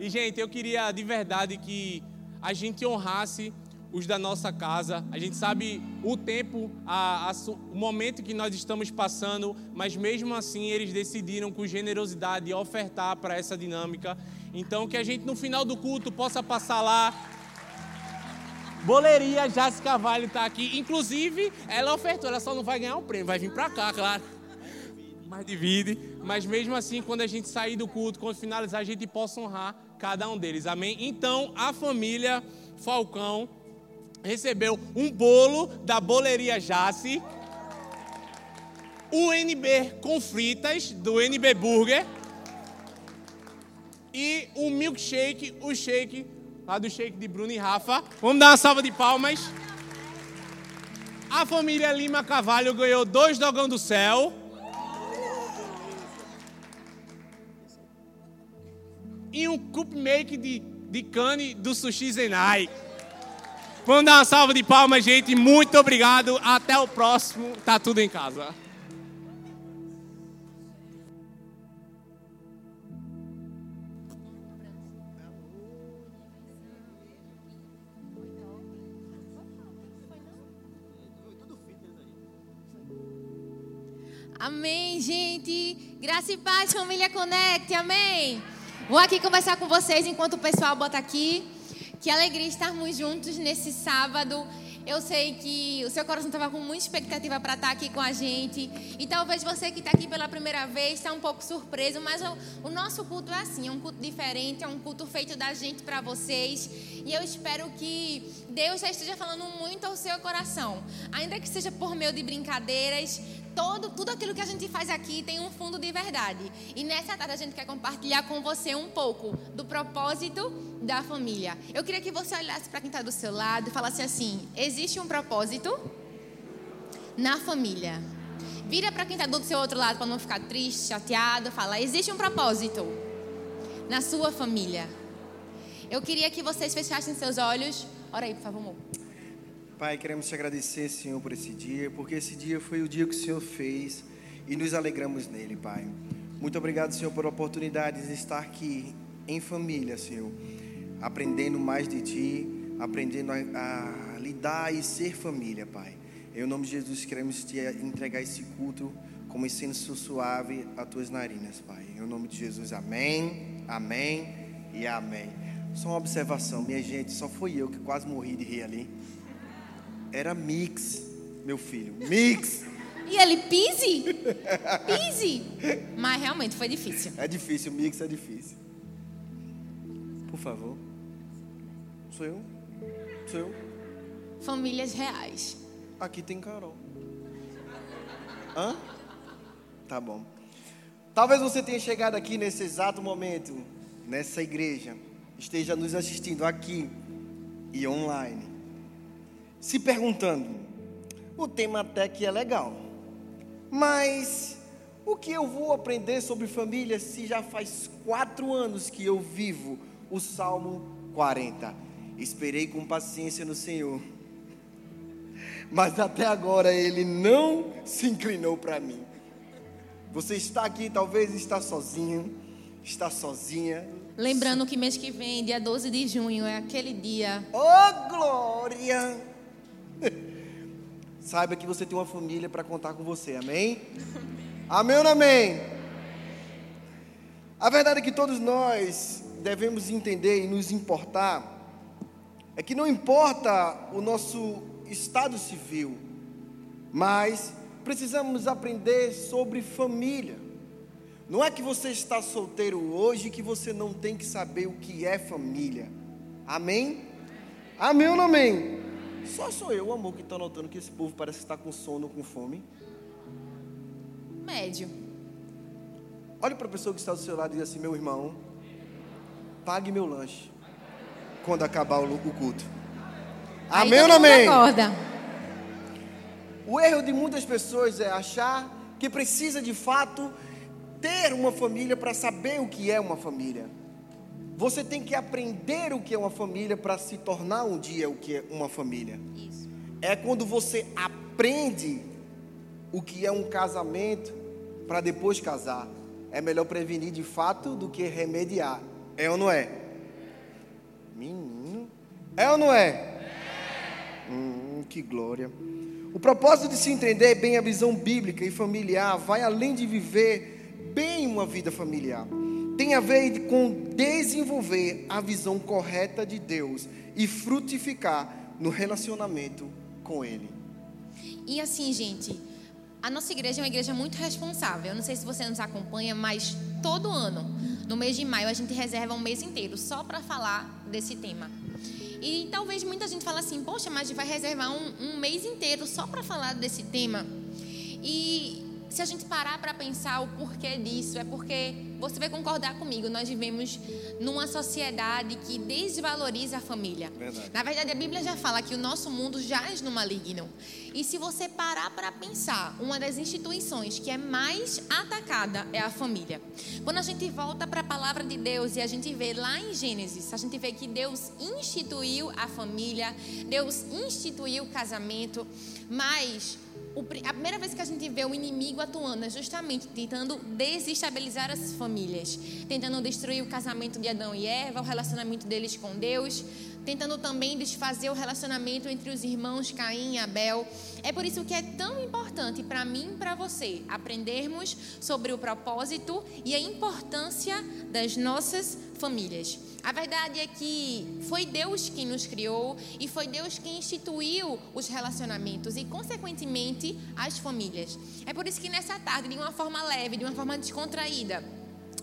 [0.00, 2.02] E, gente, eu queria de verdade que
[2.40, 3.52] a gente honrasse
[3.92, 5.04] os da nossa casa.
[5.10, 10.34] A gente sabe o tempo, a, a o momento que nós estamos passando, mas mesmo
[10.34, 14.16] assim eles decidiram com generosidade ofertar para essa dinâmica.
[14.52, 17.14] Então, que a gente no final do culto possa passar lá.
[18.84, 20.78] Boleria Jace Carvalho está aqui.
[20.78, 24.22] Inclusive, ela ofertou, ela só não vai ganhar um prêmio, vai vir para cá, claro.
[25.28, 25.98] Mas divide.
[26.24, 29.76] Mas mesmo assim, quando a gente sair do culto, quando finalizar, a gente possa honrar
[29.98, 30.66] cada um deles.
[30.66, 30.96] Amém?
[30.98, 32.42] Então, a família
[32.78, 33.48] Falcão
[34.22, 37.22] recebeu um bolo da boleria Jace,
[39.12, 42.06] o NB com fritas do NB Burger
[44.12, 46.26] E o milkshake, o shake,
[46.66, 48.02] lá do shake de Bruno e Rafa.
[48.20, 49.40] Vamos dar uma salva de palmas.
[51.30, 54.32] A família Lima Cavalho ganhou dois dogão do céu.
[59.32, 62.68] E um cupcake de, de cane do Sushi Zenai.
[63.86, 65.34] Vamos dar uma salva de palmas, gente.
[65.34, 66.38] Muito obrigado.
[66.44, 67.56] Até o próximo.
[67.64, 68.54] Tá tudo em casa.
[84.38, 85.96] Amém, gente.
[86.00, 87.74] Graça e paz, família Conecte.
[87.74, 88.42] Amém.
[88.88, 91.59] Vou aqui conversar com vocês enquanto o pessoal bota aqui.
[92.00, 94.46] Que alegria estarmos juntos nesse sábado.
[94.86, 98.10] Eu sei que o seu coração estava com muita expectativa para estar aqui com a
[98.10, 98.70] gente.
[98.98, 102.38] E talvez você que está aqui pela primeira vez está um pouco surpreso, mas o,
[102.68, 105.82] o, nosso culto é assim, é um culto diferente, é um culto feito da gente
[105.82, 106.70] para vocês.
[107.04, 110.82] E eu espero que Deus já esteja falando muito ao seu coração.
[111.12, 113.20] Ainda que seja por meio de brincadeiras,
[113.54, 116.50] todo, tudo aquilo que a gente faz aqui tem um fundo de verdade.
[116.74, 120.50] E nessa tarde a gente quer compartilhar com você um pouco do propósito
[120.82, 121.56] da família.
[121.74, 124.98] Eu queria que você olhasse para quem está do seu lado e falasse assim: existe
[124.98, 125.78] um propósito
[127.16, 128.02] na família.
[128.66, 131.50] Vira para quem está do seu outro lado para não ficar triste, chateado.
[131.50, 132.86] Fala: existe um propósito
[133.88, 134.88] na sua família.
[135.90, 137.86] Eu queria que vocês fechassem seus olhos.
[138.12, 138.76] Ora aí, por favor, amor.
[139.80, 143.14] Pai, queremos te agradecer, Senhor, por esse dia, porque esse dia foi o dia que
[143.14, 144.04] o Senhor fez
[144.46, 145.86] e nos alegramos nele, Pai.
[146.38, 148.94] Muito obrigado, Senhor, por a oportunidade de estar aqui
[149.26, 150.30] em família, Senhor,
[151.00, 152.46] aprendendo mais de Ti,
[152.78, 155.96] aprendendo a, a lidar e ser família, Pai.
[156.36, 158.92] Em nome de Jesus, queremos te entregar esse culto
[159.30, 161.86] como incenso suave a Tuas narinas, Pai.
[161.96, 164.28] Em nome de Jesus, amém, amém
[164.74, 165.30] e amém.
[165.74, 168.90] Só uma observação, minha gente, só foi eu que quase morri de rir ali.
[170.12, 171.02] Era mix,
[171.44, 172.64] meu filho, mix.
[173.06, 174.04] E ele, pise?
[174.86, 175.42] Pise?
[175.96, 177.12] Mas realmente foi difícil.
[177.16, 178.56] É difícil, mix é difícil.
[180.30, 180.76] Por favor.
[182.12, 182.40] Sou eu?
[183.26, 183.54] Sou eu?
[184.40, 185.56] Famílias reais.
[185.98, 186.76] Aqui tem Carol.
[188.56, 188.76] Hã?
[189.88, 190.24] Tá bom.
[191.14, 193.60] Talvez você tenha chegado aqui nesse exato momento,
[194.06, 194.96] nessa igreja,
[195.38, 196.88] esteja nos assistindo aqui
[197.72, 198.42] e online,
[199.60, 200.46] se perguntando:
[201.36, 202.74] o tema até que é legal,
[203.70, 204.56] mas
[205.04, 209.78] o que eu vou aprender sobre família se já faz quatro anos que eu vivo
[210.10, 210.82] o Salmo
[211.14, 211.74] 40?
[212.18, 214.00] Esperei com paciência no Senhor,
[215.70, 219.00] mas até agora Ele não se inclinou para mim.
[220.12, 222.36] Você está aqui, talvez está sozinho,
[222.82, 223.88] está sozinha.
[224.16, 227.46] Lembrando que mês que vem, dia 12 de junho, é aquele dia.
[227.52, 229.29] Oh, glória!
[231.20, 233.80] Saiba que você tem uma família para contar com você, amém?
[234.68, 235.60] Amém ou amém?
[237.58, 241.58] A verdade é que todos nós devemos entender e nos importar
[242.56, 245.96] é que não importa o nosso estado civil,
[246.92, 247.52] mas
[247.84, 250.36] precisamos aprender sobre família.
[251.28, 255.06] Não é que você está solteiro hoje que você não tem que saber o que
[255.06, 255.88] é família.
[256.46, 257.04] Amém?
[257.78, 258.80] Amém ou não amém?
[259.26, 262.22] Só sou eu, amor, que está notando que esse povo parece estar com sono, com
[262.22, 262.62] fome.
[264.44, 264.88] Médio.
[266.42, 268.34] Olhe para a pessoa que está do seu lado e diz assim: meu irmão,
[269.64, 270.50] pague meu lanche
[271.44, 272.64] quando acabar o culto.
[273.68, 274.48] Amém ou não amém?
[274.48, 274.90] Acorda.
[276.66, 280.32] O erro de muitas pessoas é achar que precisa de fato
[281.00, 283.68] ter uma família para saber o que é uma família.
[284.60, 288.14] Você tem que aprender o que é uma família para se tornar um dia o
[288.14, 289.18] que é uma família.
[289.34, 289.70] Isso.
[290.02, 292.02] É quando você aprende
[292.92, 294.30] o que é um casamento
[294.86, 295.88] para depois casar.
[296.30, 298.82] É melhor prevenir de fato do que remediar.
[299.16, 299.66] É ou não é?
[301.16, 301.88] Menino.
[302.36, 303.30] É ou não é?
[304.30, 305.50] Hum, que glória.
[306.12, 310.90] O propósito de se entender bem a visão bíblica e familiar vai além de viver
[310.94, 312.28] bem uma vida familiar.
[312.80, 319.70] Tem a ver com desenvolver a visão correta de Deus e frutificar no relacionamento
[320.02, 320.48] com Ele.
[321.46, 322.40] E assim, gente,
[323.02, 324.92] a nossa igreja é uma igreja muito responsável.
[324.92, 327.44] Eu não sei se você nos acompanha, mas todo ano,
[327.86, 331.50] no mês de maio, a gente reserva um mês inteiro só para falar desse tema.
[332.22, 336.06] E talvez muita gente fale assim, poxa, mas vai reservar um, um mês inteiro só
[336.06, 337.26] para falar desse tema.
[338.02, 342.76] E se a gente parar para pensar o porquê disso, é porque você vai concordar
[342.76, 343.78] comigo, nós vivemos
[344.20, 347.08] numa sociedade que desvaloriza a família.
[347.16, 347.50] Verdade.
[347.54, 350.48] Na verdade, a Bíblia já fala que o nosso mundo jaz no maligno.
[350.92, 355.90] E se você parar para pensar, uma das instituições que é mais atacada é a
[355.90, 356.42] família.
[356.82, 359.72] Quando a gente volta para a palavra de Deus e a gente vê lá em
[359.72, 363.14] Gênesis, a gente vê que Deus instituiu a família,
[363.46, 365.46] Deus instituiu o casamento,
[365.88, 366.58] mas
[367.24, 371.72] a primeira vez que a gente vê o inimigo atuando é justamente tentando desestabilizar as
[371.74, 376.44] famílias, tentando destruir o casamento de Adão e Eva, o relacionamento deles com Deus,
[376.84, 380.66] tentando também desfazer o relacionamento entre os irmãos Caim e Abel.
[381.02, 385.38] É por isso que é tão importante para mim e para você aprendermos sobre o
[385.38, 389.58] propósito e a importância das nossas famílias.
[389.82, 394.88] A verdade é que foi Deus quem nos criou e foi Deus quem instituiu os
[394.88, 397.98] relacionamentos e, consequentemente, as famílias.
[398.26, 401.42] É por isso que nessa tarde, de uma forma leve, de uma forma descontraída,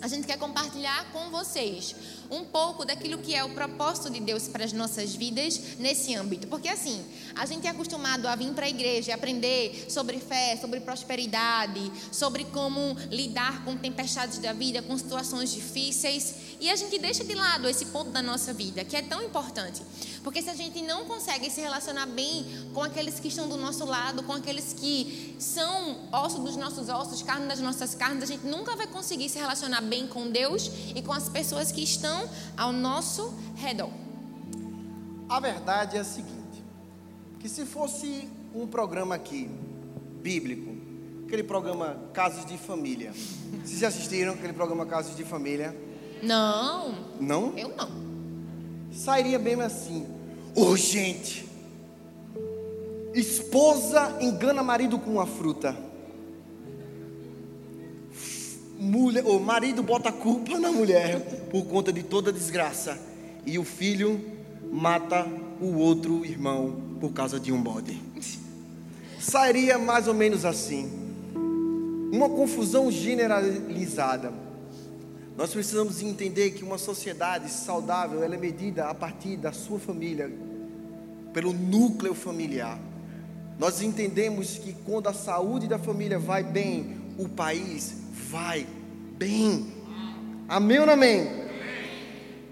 [0.01, 1.95] a gente quer compartilhar com vocês
[2.29, 6.47] um pouco daquilo que é o propósito de Deus para as nossas vidas nesse âmbito.
[6.47, 7.03] Porque assim,
[7.35, 11.91] a gente é acostumado a vir para a igreja e aprender sobre fé, sobre prosperidade,
[12.11, 17.35] sobre como lidar com tempestades da vida, com situações difíceis, e a gente deixa de
[17.35, 19.81] lado esse ponto da nossa vida, que é tão importante.
[20.23, 23.85] Porque se a gente não consegue se relacionar bem com aqueles que estão do nosso
[23.85, 28.45] lado, com aqueles que são osso dos nossos ossos, carne das nossas carnes, a gente
[28.45, 32.16] nunca vai conseguir se relacionar bem com Deus e com as pessoas que estão
[32.55, 33.89] ao nosso redor.
[35.29, 36.63] A verdade é a seguinte:
[37.39, 39.49] que se fosse um programa aqui,
[40.21, 40.75] bíblico,
[41.25, 43.11] aquele programa Casos de Família.
[43.63, 45.75] Vocês já assistiram aquele programa Casos de Família?
[46.23, 47.57] Não, Não?
[47.57, 47.89] eu não.
[48.91, 50.07] Sairia bem assim.
[50.55, 51.47] Urgente.
[53.13, 55.75] Esposa engana marido com uma fruta.
[58.79, 62.97] Mulher, o marido bota a culpa na mulher por conta de toda desgraça.
[63.45, 64.21] E o filho
[64.71, 65.27] mata
[65.59, 67.99] o outro irmão por causa de um bode.
[69.19, 70.91] Sairia mais ou menos assim.
[72.11, 74.31] Uma confusão generalizada.
[75.35, 80.31] Nós precisamos entender que uma sociedade saudável é medida a partir da sua família,
[81.33, 82.79] pelo núcleo familiar.
[83.59, 88.65] Nós entendemos que quando a saúde da família vai bem, o país vai
[89.17, 89.73] bem.
[90.47, 91.47] Amém ou não amém?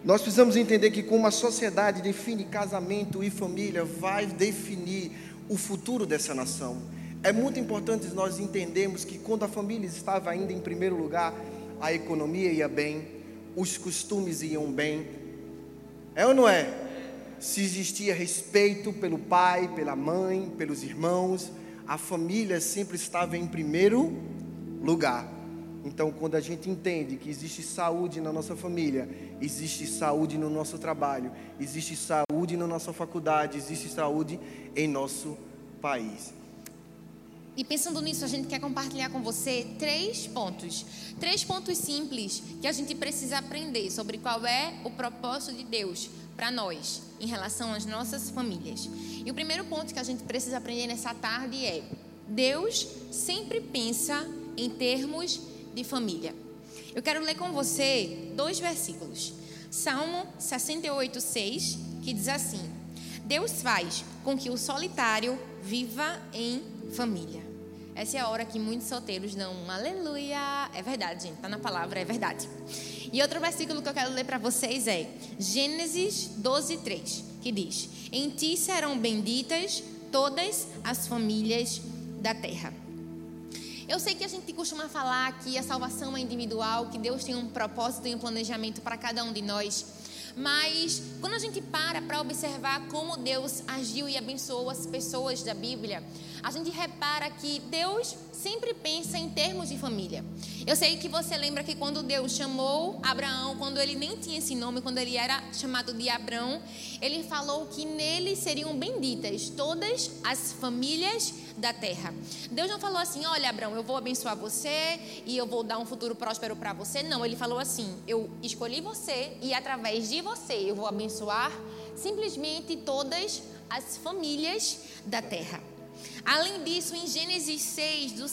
[0.04, 5.12] Nós precisamos entender que como a sociedade define casamento e família, vai definir
[5.50, 6.78] o futuro dessa nação.
[7.24, 11.34] É muito importante nós entendermos que quando a família estava ainda em primeiro lugar,
[11.82, 13.08] a economia ia bem,
[13.56, 15.08] os costumes iam bem.
[16.14, 16.72] É ou não é?
[17.40, 21.52] Se existia respeito pelo pai, pela mãe, pelos irmãos,
[21.88, 24.16] a família sempre estava em primeiro
[24.82, 25.35] lugar.
[25.86, 29.08] Então, quando a gente entende que existe saúde na nossa família,
[29.40, 34.40] existe saúde no nosso trabalho, existe saúde na nossa faculdade, existe saúde
[34.76, 35.38] em nosso
[35.80, 36.34] país.
[37.56, 40.86] E pensando nisso, a gente quer compartilhar com você três pontos.
[41.20, 46.10] Três pontos simples que a gente precisa aprender sobre qual é o propósito de Deus
[46.36, 48.90] para nós em relação às nossas famílias.
[49.24, 51.84] E o primeiro ponto que a gente precisa aprender nessa tarde é:
[52.28, 56.34] Deus sempre pensa em termos de família.
[56.96, 59.34] Eu quero ler com você dois versículos.
[59.70, 62.62] Salmo 68, 6, que diz assim:
[63.26, 67.44] Deus faz com que o solitário viva em família.
[67.94, 70.70] Essa é a hora que muitos solteiros dão um aleluia.
[70.74, 72.48] É verdade, gente, tá na palavra, é verdade.
[73.12, 75.10] E outro versículo que eu quero ler para vocês é
[75.40, 81.82] Gênesis 12, 3, que diz: Em ti serão benditas todas as famílias
[82.22, 82.85] da terra.
[83.88, 87.36] Eu sei que a gente costuma falar que a salvação é individual, que Deus tem
[87.36, 89.86] um propósito e um planejamento para cada um de nós.
[90.36, 95.54] Mas quando a gente para para observar como Deus agiu e abençoou as pessoas da
[95.54, 96.04] Bíblia,
[96.42, 100.26] a gente repara que Deus sempre pensa em termos de família.
[100.68, 104.56] Eu sei que você lembra que quando Deus chamou Abraão, quando ele nem tinha esse
[104.56, 106.62] nome, quando ele era chamado de Abrão,
[107.02, 112.14] ele falou que nele seriam benditas todas as famílias da terra.
[112.52, 115.86] Deus não falou assim: "Olha, Abraão, eu vou abençoar você e eu vou dar um
[115.86, 117.04] futuro próspero para você".
[117.04, 121.52] Não, ele falou assim: "Eu escolhi você e através de você eu vou abençoar
[121.96, 125.62] simplesmente todas as famílias da terra".
[126.26, 128.26] Além disso, em Gênesis 6, do,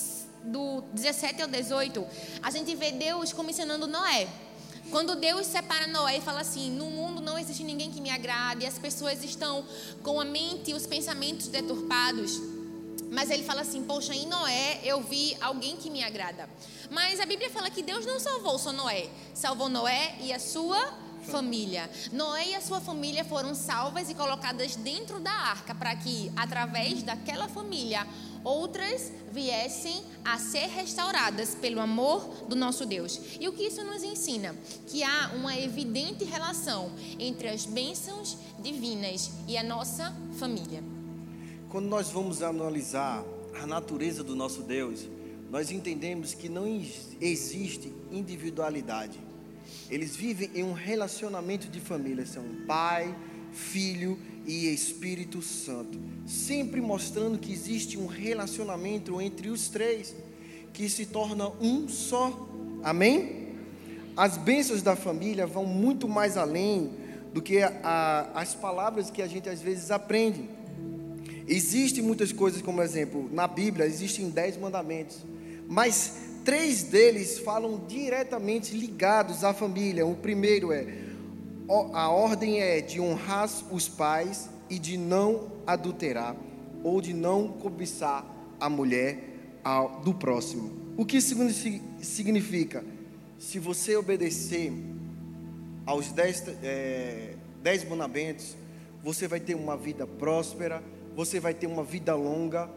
[0.45, 2.07] do 17 ao 18,
[2.43, 4.27] a gente vê Deus comissionando Noé.
[4.91, 8.67] Quando Deus separa Noé e fala assim: No mundo não existe ninguém que me agrade,
[8.67, 9.65] as pessoas estão
[10.03, 12.52] com a mente e os pensamentos deturpados.
[13.13, 16.49] Mas ele fala assim: Poxa, em Noé eu vi alguém que me agrada.
[16.91, 20.99] Mas a Bíblia fala que Deus não salvou só Noé, salvou Noé e a sua
[21.25, 21.89] família.
[22.11, 27.03] Noé e a sua família foram salvas e colocadas dentro da arca para que, através
[27.03, 28.07] daquela família,
[28.43, 33.21] outras viessem a ser restauradas pelo amor do nosso Deus.
[33.39, 34.57] E o que isso nos ensina?
[34.87, 40.92] Que há uma evidente relação entre as bênçãos divinas e a nossa família.
[41.73, 43.25] Quando nós vamos analisar
[43.59, 45.09] a natureza do nosso Deus,
[45.51, 46.67] nós entendemos que não
[47.19, 49.19] existe individualidade.
[49.91, 53.17] Eles vivem em um relacionamento de família, são pai,
[53.53, 60.15] filho e Espírito Santo, sempre mostrando que existe um relacionamento entre os três,
[60.75, 62.51] que se torna um só.
[62.85, 63.49] Amém?
[64.15, 66.91] As bênçãos da família vão muito mais além
[67.33, 70.61] do que a, as palavras que a gente às vezes aprende.
[71.47, 75.19] Existem muitas coisas, como exemplo, na Bíblia existem dez mandamentos,
[75.69, 76.15] mas
[76.45, 80.07] três deles falam diretamente ligados à família.
[80.07, 81.03] O primeiro é
[81.69, 86.37] a ordem é de honrar os pais e de não adulterar
[86.83, 88.27] ou de não cobiçar
[88.61, 89.19] a mulher
[90.05, 90.73] do próximo.
[90.97, 92.85] O que significa?
[93.39, 94.73] Se você obedecer
[95.87, 98.57] aos dez, é, dez mandamentos,
[99.03, 100.83] você vai ter uma vida próspera,
[101.15, 102.71] você vai ter uma vida longa.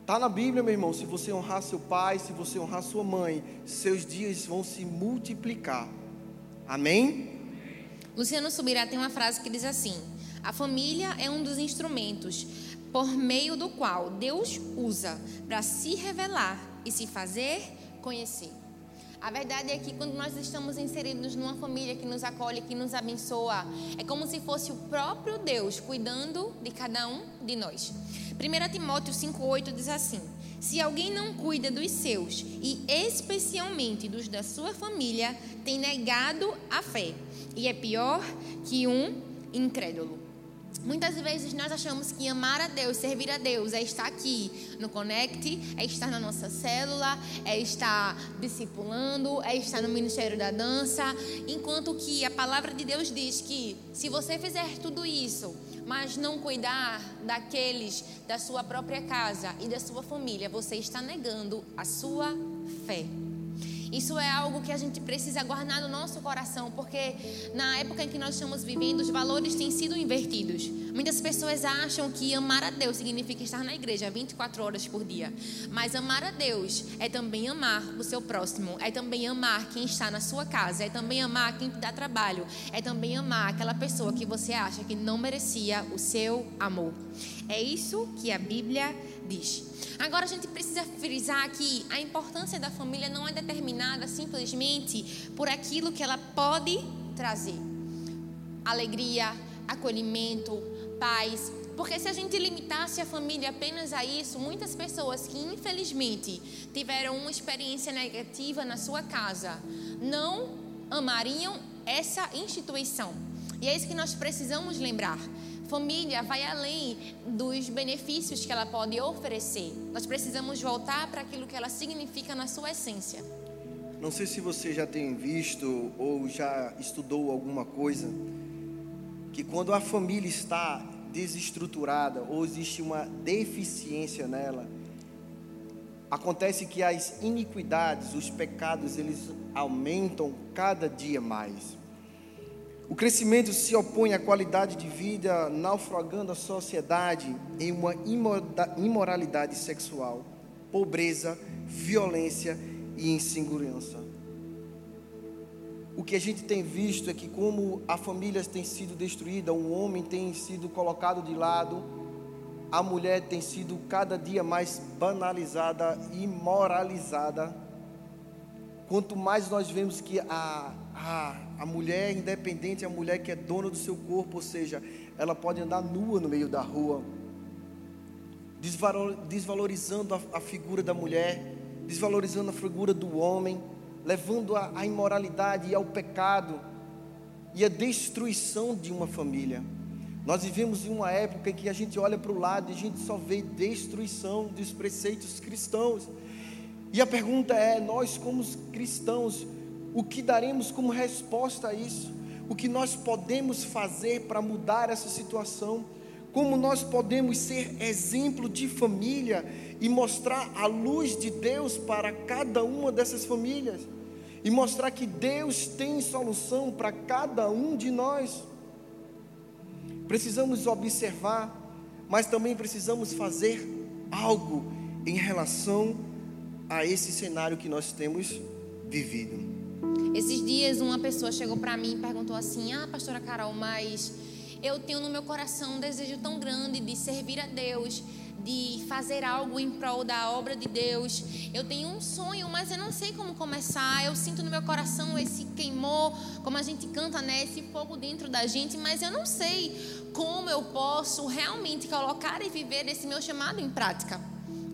[0.00, 0.92] Está na Bíblia, meu irmão.
[0.92, 5.88] Se você honrar seu pai, se você honrar sua mãe, seus dias vão se multiplicar.
[6.66, 7.40] Amém?
[8.16, 9.94] Luciano Subirá tem uma frase que diz assim:
[10.42, 12.46] A família é um dos instrumentos
[12.92, 17.62] por meio do qual Deus usa para se revelar e se fazer
[18.00, 18.63] conhecer.
[19.24, 22.92] A verdade é que quando nós estamos inseridos numa família que nos acolhe, que nos
[22.92, 23.64] abençoa,
[23.96, 27.90] é como se fosse o próprio Deus cuidando de cada um de nós.
[28.32, 30.20] 1 Timóteo 5,8 diz assim:
[30.60, 36.82] Se alguém não cuida dos seus, e especialmente dos da sua família, tem negado a
[36.82, 37.14] fé,
[37.56, 38.20] e é pior
[38.66, 39.22] que um
[39.54, 40.23] incrédulo.
[40.84, 44.90] Muitas vezes nós achamos que amar a Deus, servir a Deus, é estar aqui no
[44.90, 51.04] Connect, é estar na nossa célula, é estar discipulando, é estar no Ministério da Dança,
[51.48, 55.56] enquanto que a palavra de Deus diz que se você fizer tudo isso,
[55.86, 61.64] mas não cuidar daqueles da sua própria casa e da sua família, você está negando
[61.78, 62.28] a sua
[62.86, 63.06] fé.
[63.94, 67.14] Isso é algo que a gente precisa guardar no nosso coração, porque
[67.54, 70.68] na época em que nós estamos vivendo, os valores têm sido invertidos.
[70.92, 75.32] Muitas pessoas acham que amar a Deus significa estar na igreja 24 horas por dia.
[75.70, 80.10] Mas amar a Deus é também amar o seu próximo, é também amar quem está
[80.10, 84.12] na sua casa, é também amar quem te dá trabalho, é também amar aquela pessoa
[84.12, 86.92] que você acha que não merecia o seu amor.
[87.48, 88.94] É isso que a Bíblia
[89.28, 89.64] diz.
[89.98, 95.48] Agora a gente precisa frisar que a importância da família não é determinada simplesmente por
[95.48, 96.78] aquilo que ela pode
[97.14, 97.58] trazer:
[98.64, 99.32] alegria,
[99.68, 100.62] acolhimento,
[100.98, 101.52] paz.
[101.76, 106.40] Porque se a gente limitasse a família apenas a isso, muitas pessoas que infelizmente
[106.72, 109.60] tiveram uma experiência negativa na sua casa
[110.00, 110.50] não
[110.90, 113.12] amariam essa instituição.
[113.60, 115.18] E é isso que nós precisamos lembrar.
[115.68, 116.96] Família vai além
[117.26, 119.72] dos benefícios que ela pode oferecer.
[119.92, 123.24] Nós precisamos voltar para aquilo que ela significa na sua essência.
[124.00, 128.08] Não sei se você já tem visto ou já estudou alguma coisa
[129.32, 134.68] que quando a família está desestruturada ou existe uma deficiência nela,
[136.10, 141.76] acontece que as iniquidades, os pecados, eles aumentam cada dia mais.
[142.88, 147.94] O crescimento se opõe à qualidade de vida, naufragando a sociedade em uma
[148.76, 150.22] imoralidade sexual,
[150.70, 152.58] pobreza, violência
[152.96, 153.98] e insegurança.
[155.96, 159.70] O que a gente tem visto é que, como a família tem sido destruída, o
[159.72, 161.82] homem tem sido colocado de lado,
[162.70, 167.56] a mulher tem sido cada dia mais banalizada e moralizada.
[168.88, 173.36] Quanto mais nós vemos que a, a a mulher independente é a mulher que é
[173.36, 174.82] dona do seu corpo, ou seja,
[175.16, 177.02] ela pode andar nua no meio da rua,
[179.28, 181.54] desvalorizando a, figura da mulher,
[181.86, 183.60] desvalorizando a figura do homem,
[184.04, 186.60] levando a imoralidade e ao pecado
[187.54, 189.62] e a destruição de uma família.
[190.26, 192.76] Nós vivemos em uma época em que a gente olha para o lado e a
[192.76, 196.08] gente só vê destruição dos preceitos cristãos.
[196.92, 198.42] E a pergunta é: nós, como
[198.72, 199.46] cristãos,
[199.94, 202.12] o que daremos como resposta a isso?
[202.48, 205.84] O que nós podemos fazer para mudar essa situação?
[206.34, 209.44] como nós podemos ser exemplo de família
[209.80, 213.80] e mostrar a luz de Deus para cada uma dessas famílias
[214.42, 218.42] e mostrar que Deus tem solução para cada um de nós.
[220.08, 221.56] Precisamos observar,
[222.08, 223.66] mas também precisamos fazer
[224.10, 224.64] algo
[225.06, 225.96] em relação
[226.68, 228.40] a esse cenário que nós temos
[228.90, 229.53] vivido.
[230.14, 234.12] Esses dias uma pessoa chegou para mim e perguntou assim: "Ah, pastora Carol, mas
[234.62, 238.02] eu tenho no meu coração um desejo tão grande de servir a Deus,
[238.42, 241.22] de fazer algo em prol da obra de Deus.
[241.52, 244.04] Eu tenho um sonho, mas eu não sei como começar.
[244.04, 246.12] Eu sinto no meu coração esse queimou,
[246.42, 247.44] como a gente canta, né?
[247.44, 249.74] Esse fogo dentro da gente, mas eu não sei
[250.12, 254.20] como eu posso realmente colocar e viver esse meu chamado em prática.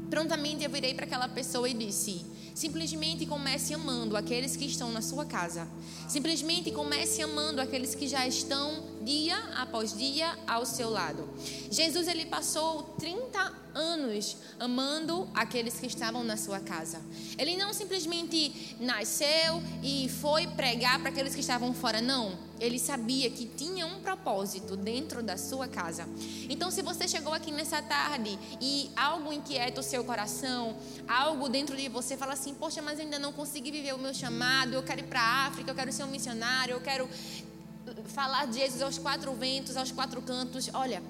[0.09, 2.25] Prontamente eu virei para aquela pessoa e disse:
[2.61, 5.67] Simplesmente comece amando aqueles que estão na sua casa.
[6.11, 11.29] Simplesmente comece amando aqueles que já estão dia após dia ao seu lado.
[11.71, 17.01] Jesus ele passou 30 anos amando aqueles que estavam na sua casa.
[17.39, 22.37] Ele não simplesmente nasceu e foi pregar para aqueles que estavam fora, não.
[22.59, 26.07] Ele sabia que tinha um propósito dentro da sua casa.
[26.47, 30.77] Então, se você chegou aqui nessa tarde e algo inquieta o seu coração,
[31.09, 34.75] algo dentro de você fala assim: Poxa, mas ainda não consegui viver o meu chamado,
[34.75, 37.09] eu quero ir para a África, eu quero ser um missionário, eu quero
[38.07, 40.71] falar de Jesus aos quatro ventos, aos quatro cantos.
[40.73, 41.03] Olha,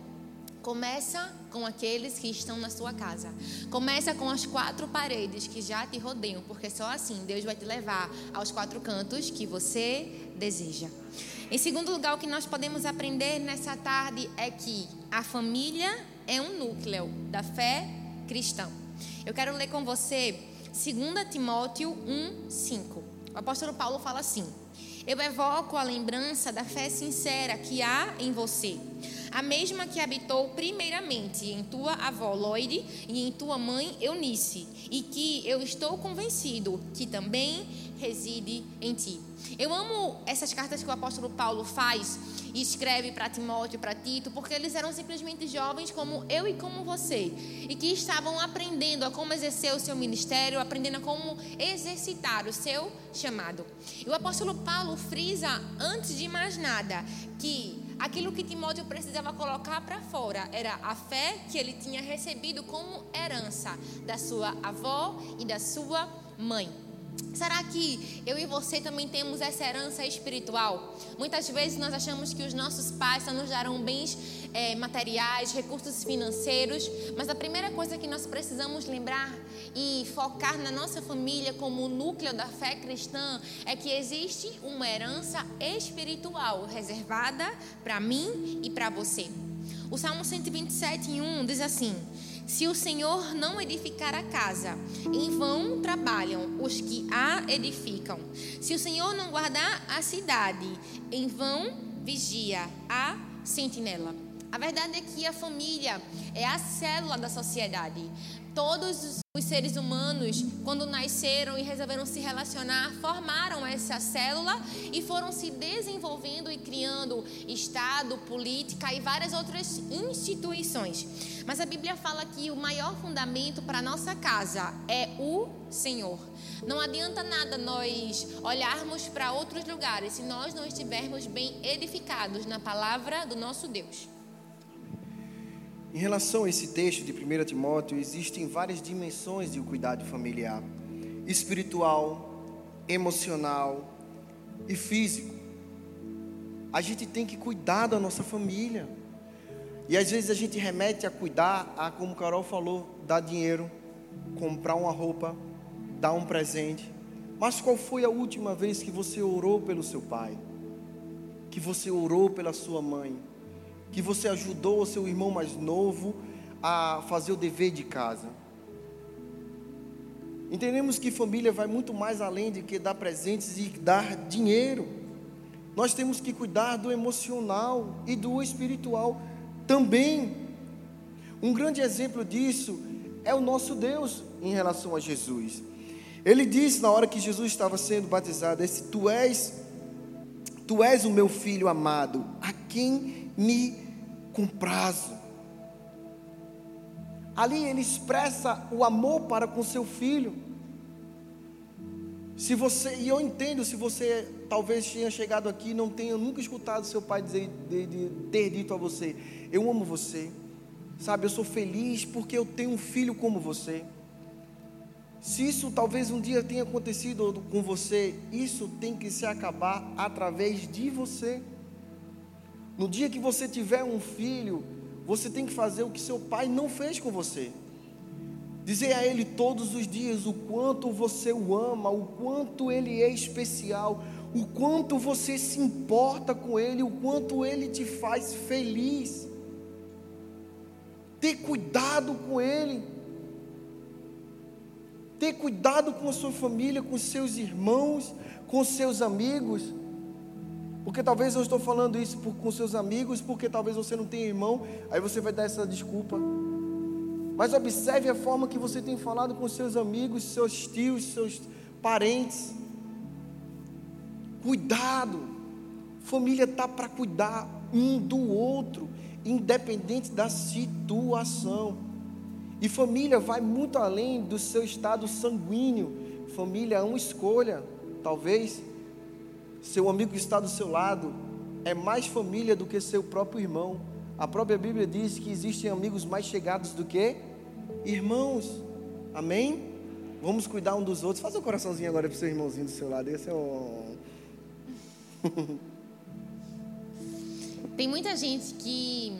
[0.62, 3.32] Começa com aqueles que estão na sua casa.
[3.70, 7.64] Começa com as quatro paredes que já te rodeiam, porque só assim Deus vai te
[7.64, 10.86] levar aos quatro cantos que você deseja.
[11.50, 15.88] Em segundo lugar, o que nós podemos aprender nessa tarde é que a família
[16.26, 17.88] é um núcleo da fé
[18.28, 18.68] cristã.
[19.24, 20.38] Eu quero ler com você
[20.74, 23.02] 2 Timóteo 1:5.
[23.32, 24.46] O apóstolo Paulo fala assim:
[25.06, 28.78] Eu evoco a lembrança da fé sincera que há em você
[29.30, 35.02] a mesma que habitou primeiramente em tua avó Loide e em tua mãe Eunice, e
[35.02, 37.66] que eu estou convencido que também
[37.98, 39.20] reside em ti.
[39.58, 42.18] Eu amo essas cartas que o apóstolo Paulo faz
[42.54, 46.84] e escreve para Timóteo para Tito, porque eles eram simplesmente jovens como eu e como
[46.84, 47.32] você,
[47.68, 52.52] e que estavam aprendendo a como exercer o seu ministério, aprendendo a como exercitar o
[52.52, 53.64] seu chamado.
[54.04, 57.04] E o apóstolo Paulo frisa, antes de mais nada,
[57.38, 62.62] que aquilo que Timóteo precisava colocar para fora era a fé que ele tinha recebido
[62.64, 66.68] como herança da sua avó e da sua mãe.
[67.34, 70.96] Será que eu e você também temos essa herança espiritual?
[71.18, 76.04] Muitas vezes nós achamos que os nossos pais só nos darão bens é, materiais, recursos
[76.04, 79.32] financeiros, mas a primeira coisa que nós precisamos lembrar
[79.74, 85.44] e focar na nossa família como núcleo da fé cristã é que existe uma herança
[85.60, 87.50] espiritual reservada
[87.84, 89.28] para mim e para você.
[89.90, 91.94] O Salmo 127, 1 diz assim.
[92.46, 94.76] Se o Senhor não edificar a casa,
[95.06, 98.18] em vão trabalham os que a edificam.
[98.60, 100.66] Se o Senhor não guardar a cidade,
[101.12, 101.72] em vão
[102.02, 104.29] vigia a sentinela.
[104.52, 106.02] A verdade é que a família
[106.34, 108.10] é a célula da sociedade.
[108.52, 114.60] Todos os seres humanos, quando nasceram e resolveram se relacionar, formaram essa célula
[114.92, 121.44] e foram se desenvolvendo e criando Estado, política e várias outras instituições.
[121.46, 126.18] Mas a Bíblia fala que o maior fundamento para a nossa casa é o Senhor.
[126.66, 132.58] Não adianta nada nós olharmos para outros lugares se nós não estivermos bem edificados na
[132.58, 134.19] palavra do nosso Deus.
[135.92, 140.62] Em relação a esse texto de 1 Timóteo, existem várias dimensões de cuidado familiar:
[141.26, 142.44] espiritual,
[142.86, 143.92] emocional
[144.68, 145.34] e físico.
[146.72, 148.88] A gente tem que cuidar da nossa família.
[149.88, 153.68] E às vezes a gente remete a cuidar, a como Carol falou, dar dinheiro,
[154.38, 155.34] comprar uma roupa,
[155.98, 156.88] dar um presente.
[157.40, 160.38] Mas qual foi a última vez que você orou pelo seu pai?
[161.50, 163.29] Que você orou pela sua mãe?
[163.92, 166.14] Que você ajudou o seu irmão mais novo
[166.62, 168.28] a fazer o dever de casa.
[170.50, 174.86] Entendemos que família vai muito mais além de que dar presentes e dar dinheiro.
[175.76, 179.20] Nós temos que cuidar do emocional e do espiritual
[179.66, 180.36] também.
[181.40, 182.80] Um grande exemplo disso
[183.24, 185.62] é o nosso Deus em relação a Jesus.
[186.24, 189.54] Ele disse na hora que Jesus estava sendo batizado: esse, Tu és,
[190.66, 193.79] tu és o meu filho amado, a quem me
[194.32, 195.12] comprazo.
[197.36, 200.34] Ali ele expressa o amor para com seu filho.
[202.36, 206.40] Se você, e eu entendo se você talvez tenha chegado aqui e não tenha nunca
[206.40, 209.14] escutado seu pai dizer, de, de, ter dito a você:
[209.52, 210.30] Eu amo você,
[210.98, 213.84] sabe, eu sou feliz porque eu tenho um filho como você.
[215.20, 220.66] Se isso talvez um dia tenha acontecido com você, isso tem que se acabar através
[220.66, 221.42] de você.
[222.76, 224.64] No dia que você tiver um filho,
[225.06, 227.50] você tem que fazer o que seu pai não fez com você.
[228.64, 233.08] Dizer a ele todos os dias o quanto você o ama, o quanto ele é
[233.08, 234.04] especial,
[234.34, 239.28] o quanto você se importa com ele, o quanto ele te faz feliz.
[241.18, 242.82] Ter cuidado com ele.
[245.18, 248.14] Ter cuidado com a sua família, com seus irmãos,
[248.46, 249.74] com seus amigos.
[250.84, 254.26] Porque talvez eu estou falando isso por, com seus amigos, porque talvez você não tenha
[254.26, 256.18] irmão, aí você vai dar essa desculpa.
[257.36, 261.40] Mas observe a forma que você tem falado com seus amigos, seus tios, seus
[261.80, 262.52] parentes.
[264.42, 265.20] Cuidado.
[266.02, 268.88] Família tá para cuidar um do outro,
[269.24, 271.78] independente da situação.
[272.60, 276.26] E família vai muito além do seu estado sanguíneo.
[276.36, 277.62] Família é uma escolha.
[278.02, 278.62] Talvez
[279.62, 281.12] seu amigo que está do seu lado
[281.64, 283.80] é mais família do que seu próprio irmão.
[284.18, 287.16] A própria Bíblia diz que existem amigos mais chegados do que
[287.84, 288.50] irmãos.
[289.14, 289.70] Amém?
[290.22, 291.20] Vamos cuidar um dos outros.
[291.20, 293.08] Faz um coraçãozinho agora para o seu irmãozinho do seu lado.
[293.08, 293.96] Esse é um.
[297.76, 299.16] Tem muita gente que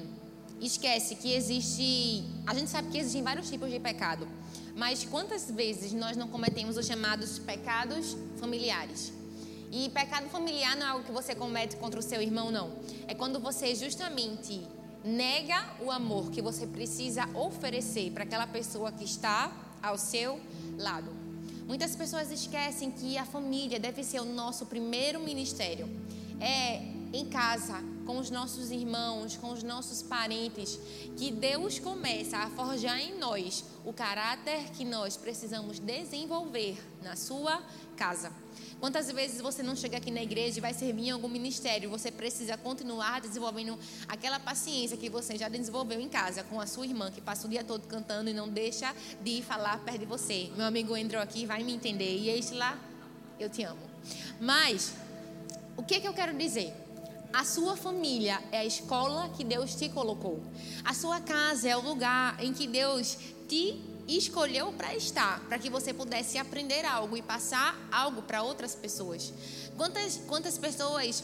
[0.61, 2.25] esquece que existe.
[2.47, 4.29] A gente sabe que existem vários tipos de pecado.
[4.77, 9.20] Mas quantas vezes nós não cometemos os chamados pecados familiares?
[9.71, 12.73] E pecado familiar não é algo que você comete contra o seu irmão, não.
[13.07, 14.67] É quando você justamente
[15.05, 19.53] nega o amor que você precisa oferecer para aquela pessoa que está
[19.83, 20.41] ao seu
[20.77, 21.11] lado.
[21.67, 25.89] Muitas pessoas esquecem que a família deve ser o nosso primeiro ministério.
[26.41, 30.79] É em casa, com os nossos irmãos, com os nossos parentes,
[31.17, 37.63] que Deus começa a forjar em nós o caráter que nós precisamos desenvolver na sua
[37.97, 38.33] casa.
[38.81, 41.91] Quantas vezes você não chega aqui na igreja e vai servir em algum ministério?
[41.91, 43.79] Você precisa continuar desenvolvendo
[44.09, 47.51] aquela paciência que você já desenvolveu em casa com a sua irmã, que passa o
[47.51, 50.51] dia todo cantando e não deixa de falar perto de você.
[50.57, 52.17] Meu amigo entrou aqui vai me entender.
[52.17, 52.79] E este lá,
[53.39, 53.83] eu te amo.
[54.41, 54.95] Mas,
[55.77, 56.73] o que, é que eu quero dizer?
[57.35, 60.43] A sua família é a escola que Deus te colocou.
[60.83, 63.79] A sua casa é o lugar em que Deus te
[64.17, 69.33] escolheu para estar, para que você pudesse aprender algo e passar algo para outras pessoas.
[69.77, 71.23] Quantas, quantas pessoas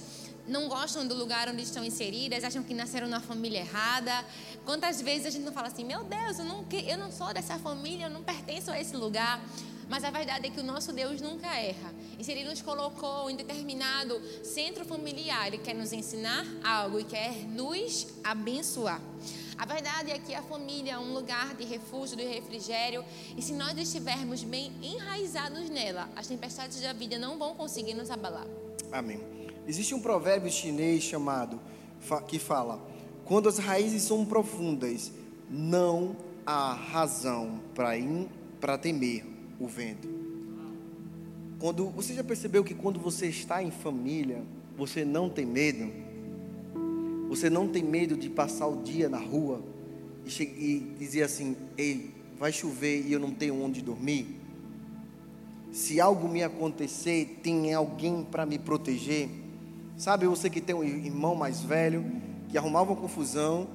[0.49, 4.25] não gostam do lugar onde estão inseridas, acham que nasceram na família errada.
[4.65, 7.59] Quantas vezes a gente não fala assim, meu Deus, eu não, eu não sou dessa
[7.59, 9.41] família, eu não pertenço a esse lugar.
[9.89, 11.95] Mas a verdade é que o nosso Deus nunca erra.
[12.19, 17.05] E se Ele nos colocou em determinado centro familiar, Ele quer nos ensinar algo e
[17.05, 19.01] quer nos abençoar.
[19.59, 23.05] A verdade é que a família é um lugar de refúgio, de refrigério,
[23.37, 28.11] e se nós estivermos bem enraizados nela, as tempestades da vida não vão conseguir nos
[28.11, 28.47] abalar.
[28.93, 29.21] Amém.
[29.67, 31.61] Existe um provérbio chinês chamado
[32.29, 32.81] que fala:
[33.25, 35.11] quando as raízes são profundas,
[35.51, 39.25] não há razão para temer
[39.59, 40.09] o vento.
[41.59, 44.45] Quando você já percebeu que quando você está em família,
[44.77, 46.06] você não tem medo?
[47.29, 49.63] Você não tem medo de passar o dia na rua
[50.25, 54.41] e, e dizer assim: ei, vai chover e eu não tenho onde dormir?
[55.73, 59.29] Se algo me acontecer, tem alguém para me proteger?
[59.97, 62.05] Sabe, você que tem um irmão mais velho
[62.49, 63.67] que arrumava uma confusão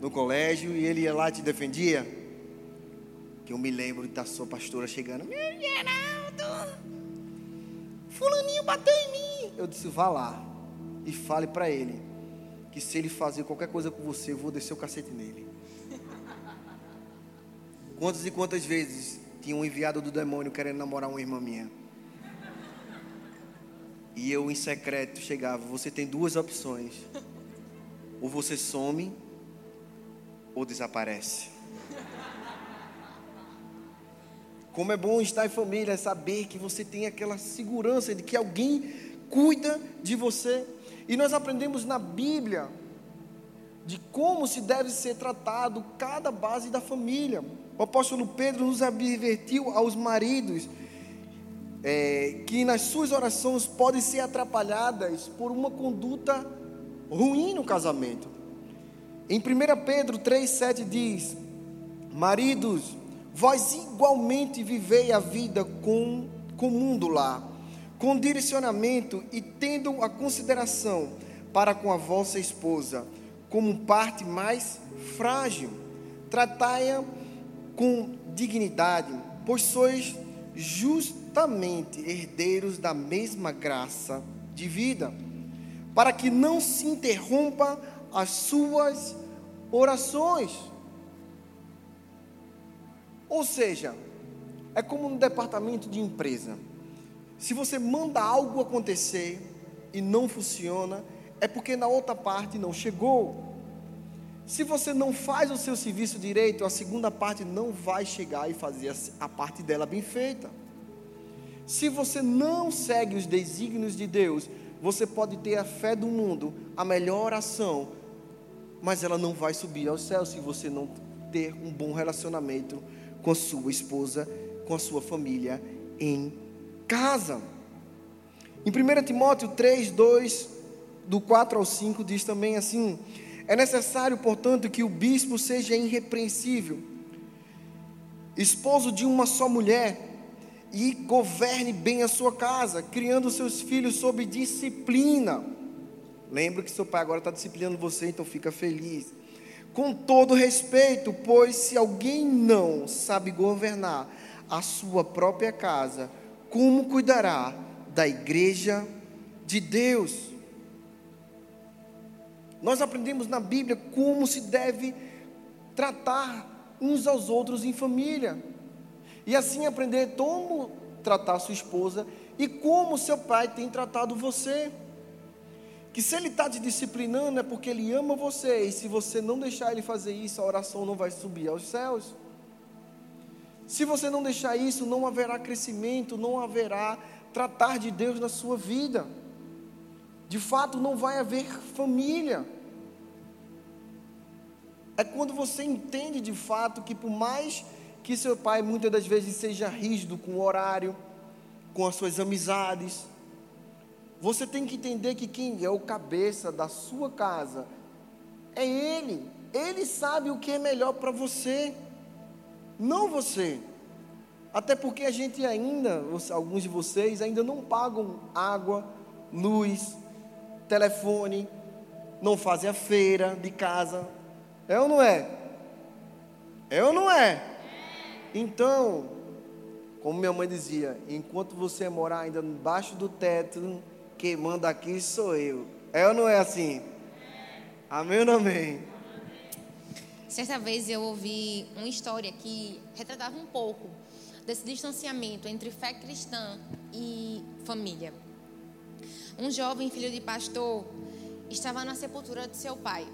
[0.00, 2.06] no colégio e ele ia lá e te defendia?
[3.44, 6.72] Que eu me lembro da sua pastora chegando: Meu Geraldo,
[8.10, 9.52] Fulaninho bateu em mim.
[9.58, 10.46] Eu disse: vá lá
[11.04, 12.09] e fale para ele
[12.72, 15.46] que se ele fazer qualquer coisa com você, eu vou descer o cacete nele.
[17.98, 21.70] Quantas e quantas vezes tinha um enviado do demônio querendo namorar uma irmã minha?
[24.16, 26.94] E eu, em secreto, chegava: Você tem duas opções.
[28.20, 29.14] Ou você some,
[30.54, 31.48] ou desaparece.
[34.72, 38.92] Como é bom estar em família, saber que você tem aquela segurança de que alguém
[39.28, 40.66] cuida de você.
[41.10, 42.68] E nós aprendemos na Bíblia
[43.84, 47.42] de como se deve ser tratado cada base da família.
[47.76, 50.68] O apóstolo Pedro nos advertiu aos maridos
[51.82, 56.46] é, que nas suas orações podem ser atrapalhadas por uma conduta
[57.10, 58.28] ruim no casamento.
[59.28, 59.42] Em 1
[59.84, 61.36] Pedro 3,7 diz:
[62.12, 62.96] Maridos,
[63.34, 67.49] vós igualmente vivei a vida com comum do lar,
[68.00, 71.12] com direcionamento e tendo a consideração
[71.52, 73.06] para com a vossa esposa
[73.50, 74.80] como parte mais
[75.18, 75.70] frágil.
[76.30, 77.04] Tratai-a
[77.76, 79.12] com dignidade,
[79.44, 80.16] pois sois
[80.54, 84.22] justamente herdeiros da mesma graça
[84.54, 85.12] de vida,
[85.94, 87.78] para que não se interrompa
[88.14, 89.14] as suas
[89.70, 90.58] orações.
[93.28, 93.94] Ou seja,
[94.74, 96.69] é como no departamento de empresa.
[97.40, 99.40] Se você manda algo acontecer
[99.94, 101.02] e não funciona,
[101.40, 103.34] é porque na outra parte não chegou.
[104.46, 108.52] Se você não faz o seu serviço direito, a segunda parte não vai chegar e
[108.52, 110.50] fazer a parte dela bem feita.
[111.66, 114.46] Se você não segue os desígnios de Deus,
[114.82, 117.88] você pode ter a fé do mundo, a melhor oração,
[118.82, 120.90] mas ela não vai subir aos céus se você não
[121.32, 122.82] ter um bom relacionamento
[123.22, 124.28] com a sua esposa,
[124.66, 125.62] com a sua família
[125.98, 126.49] em
[126.90, 127.40] casa.
[128.66, 130.48] Em 1 Timóteo 3, 2,
[131.06, 132.98] do 4 ao 5, diz também assim:
[133.46, 136.80] É necessário, portanto, que o bispo seja irrepreensível,
[138.36, 140.00] esposo de uma só mulher,
[140.72, 145.44] e governe bem a sua casa, criando seus filhos sob disciplina.
[146.28, 149.06] Lembra que seu pai agora está disciplinando você, então fica feliz.
[149.72, 154.08] Com todo respeito, pois se alguém não sabe governar
[154.48, 156.10] a sua própria casa,
[156.50, 157.54] como cuidará
[157.94, 158.86] da igreja
[159.46, 160.30] de Deus?
[162.60, 164.94] Nós aprendemos na Bíblia como se deve
[165.74, 168.42] tratar uns aos outros em família.
[169.26, 170.70] E assim aprender como
[171.02, 172.06] tratar sua esposa
[172.38, 174.70] e como seu pai tem tratado você.
[175.92, 179.38] Que se ele está te disciplinando é porque ele ama você, e se você não
[179.38, 182.14] deixar ele fazer isso, a oração não vai subir aos céus.
[183.70, 186.98] Se você não deixar isso, não haverá crescimento, não haverá
[187.32, 189.06] tratar de Deus na sua vida.
[190.28, 192.44] De fato, não vai haver família.
[194.96, 197.64] É quando você entende de fato que, por mais
[198.02, 200.96] que seu pai muitas das vezes seja rígido com o horário,
[201.72, 203.06] com as suas amizades,
[204.20, 207.68] você tem que entender que quem é o cabeça da sua casa
[208.56, 209.30] é ele.
[209.54, 211.72] Ele sabe o que é melhor para você,
[212.80, 213.60] não você.
[214.52, 216.02] Até porque a gente ainda,
[216.32, 218.84] alguns de vocês ainda não pagam água,
[219.32, 219.96] luz,
[220.66, 221.46] telefone,
[222.22, 224.08] não fazem a feira de casa.
[224.66, 225.28] É ou não é?
[226.70, 227.44] É ou não é?
[228.34, 229.10] Então,
[230.02, 233.82] como minha mãe dizia, enquanto você morar ainda embaixo do teto,
[234.16, 235.66] quem manda aqui sou eu.
[235.92, 236.82] É ou não é assim?
[237.88, 238.89] Amém ou não amém?
[240.30, 243.90] Certa vez eu ouvi uma história que retratava um pouco
[244.46, 246.56] desse distanciamento entre fé cristã
[246.94, 248.14] e família.
[249.36, 250.84] Um jovem filho de pastor
[251.50, 253.08] estava na sepultura de seu pai.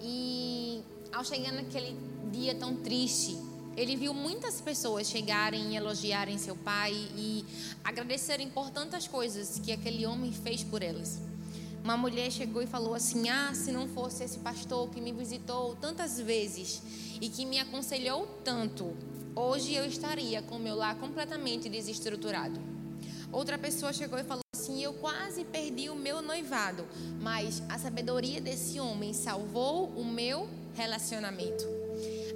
[0.00, 0.80] E
[1.12, 1.96] ao chegar naquele
[2.30, 3.36] dia tão triste,
[3.76, 7.44] ele viu muitas pessoas chegarem e elogiarem seu pai e
[7.82, 11.18] agradecerem por tantas coisas que aquele homem fez por elas.
[11.88, 15.74] Uma mulher chegou e falou assim: Ah, se não fosse esse pastor que me visitou
[15.76, 16.82] tantas vezes
[17.18, 18.94] e que me aconselhou tanto,
[19.34, 22.60] hoje eu estaria com meu lar completamente desestruturado.
[23.32, 26.86] Outra pessoa chegou e falou assim: Eu quase perdi o meu noivado,
[27.22, 31.64] mas a sabedoria desse homem salvou o meu relacionamento.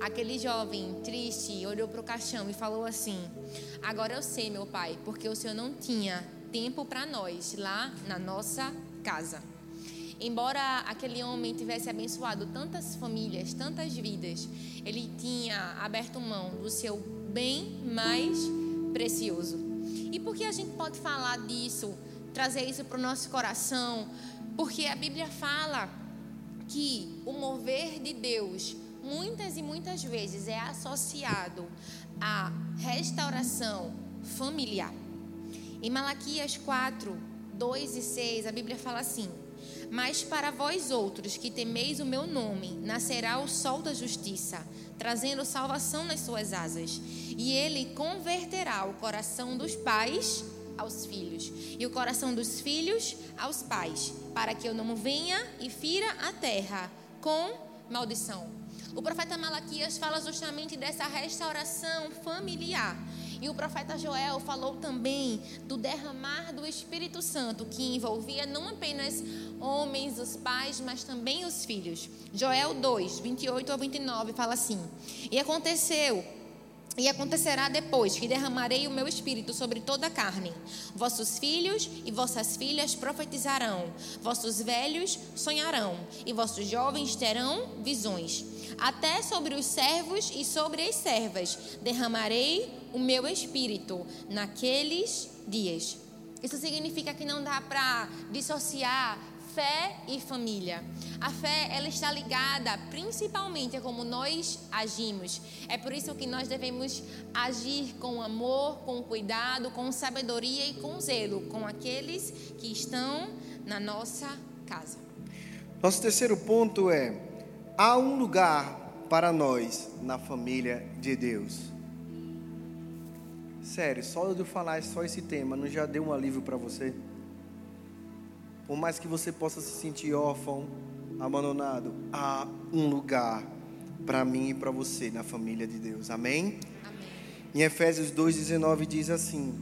[0.00, 3.20] Aquele jovem triste olhou para o caixão e falou assim:
[3.82, 8.18] Agora eu sei, meu pai, porque o senhor não tinha tempo para nós lá na
[8.18, 8.72] nossa
[9.02, 9.42] casa.
[10.20, 14.48] Embora aquele homem tivesse abençoado tantas famílias, tantas vidas,
[14.84, 16.96] ele tinha aberto mão do seu
[17.32, 18.38] bem mais
[18.92, 19.58] precioso.
[20.12, 21.92] E por que a gente pode falar disso,
[22.32, 24.08] trazer isso para o nosso coração?
[24.56, 25.88] Porque a Bíblia fala
[26.68, 31.66] que o mover de Deus muitas e muitas vezes é associado
[32.20, 33.92] à restauração
[34.22, 34.94] familiar.
[35.82, 39.28] Em Malaquias 4, 2 e 6, a Bíblia fala assim:
[39.90, 44.66] Mas para vós outros que temeis o meu nome, nascerá o sol da justiça,
[44.98, 47.00] trazendo salvação nas suas asas,
[47.36, 50.44] e ele converterá o coração dos pais
[50.78, 55.68] aos filhos, e o coração dos filhos aos pais, para que eu não venha e
[55.68, 56.90] fira a terra
[57.20, 57.52] com
[57.90, 58.62] maldição.
[58.94, 62.96] O profeta Malaquias fala justamente dessa restauração familiar.
[63.42, 69.20] E o profeta Joel falou também do derramar do Espírito Santo, que envolvia não apenas
[69.60, 72.08] homens, os pais, mas também os filhos.
[72.32, 74.80] Joel 2, 28 ao 29 fala assim:
[75.28, 76.24] E aconteceu
[76.96, 80.52] E acontecerá depois que derramarei o meu espírito sobre toda a carne.
[80.94, 88.44] Vossos filhos e vossas filhas profetizarão, vossos velhos sonharão, e vossos jovens terão visões.
[88.78, 95.98] Até sobre os servos e sobre as servas derramarei o meu espírito naqueles dias.
[96.42, 99.18] Isso significa que não dá para dissociar
[99.54, 100.82] fé e família.
[101.20, 105.40] A fé, ela está ligada principalmente a como nós agimos.
[105.68, 107.02] É por isso que nós devemos
[107.34, 113.30] agir com amor, com cuidado, com sabedoria e com zelo com aqueles que estão
[113.66, 114.28] na nossa
[114.66, 114.98] casa.
[115.82, 117.14] Nosso terceiro ponto é:
[117.76, 121.71] há um lugar para nós na família de Deus.
[123.72, 126.92] Sério, só de eu falar só esse tema, não já deu um alívio para você?
[128.66, 130.68] Por mais que você possa se sentir órfão,
[131.18, 133.42] abandonado, há um lugar
[134.04, 136.10] para mim e para você na família de Deus.
[136.10, 136.60] Amém?
[136.84, 137.00] Amém.
[137.54, 139.58] Em Efésios 2,19 diz assim: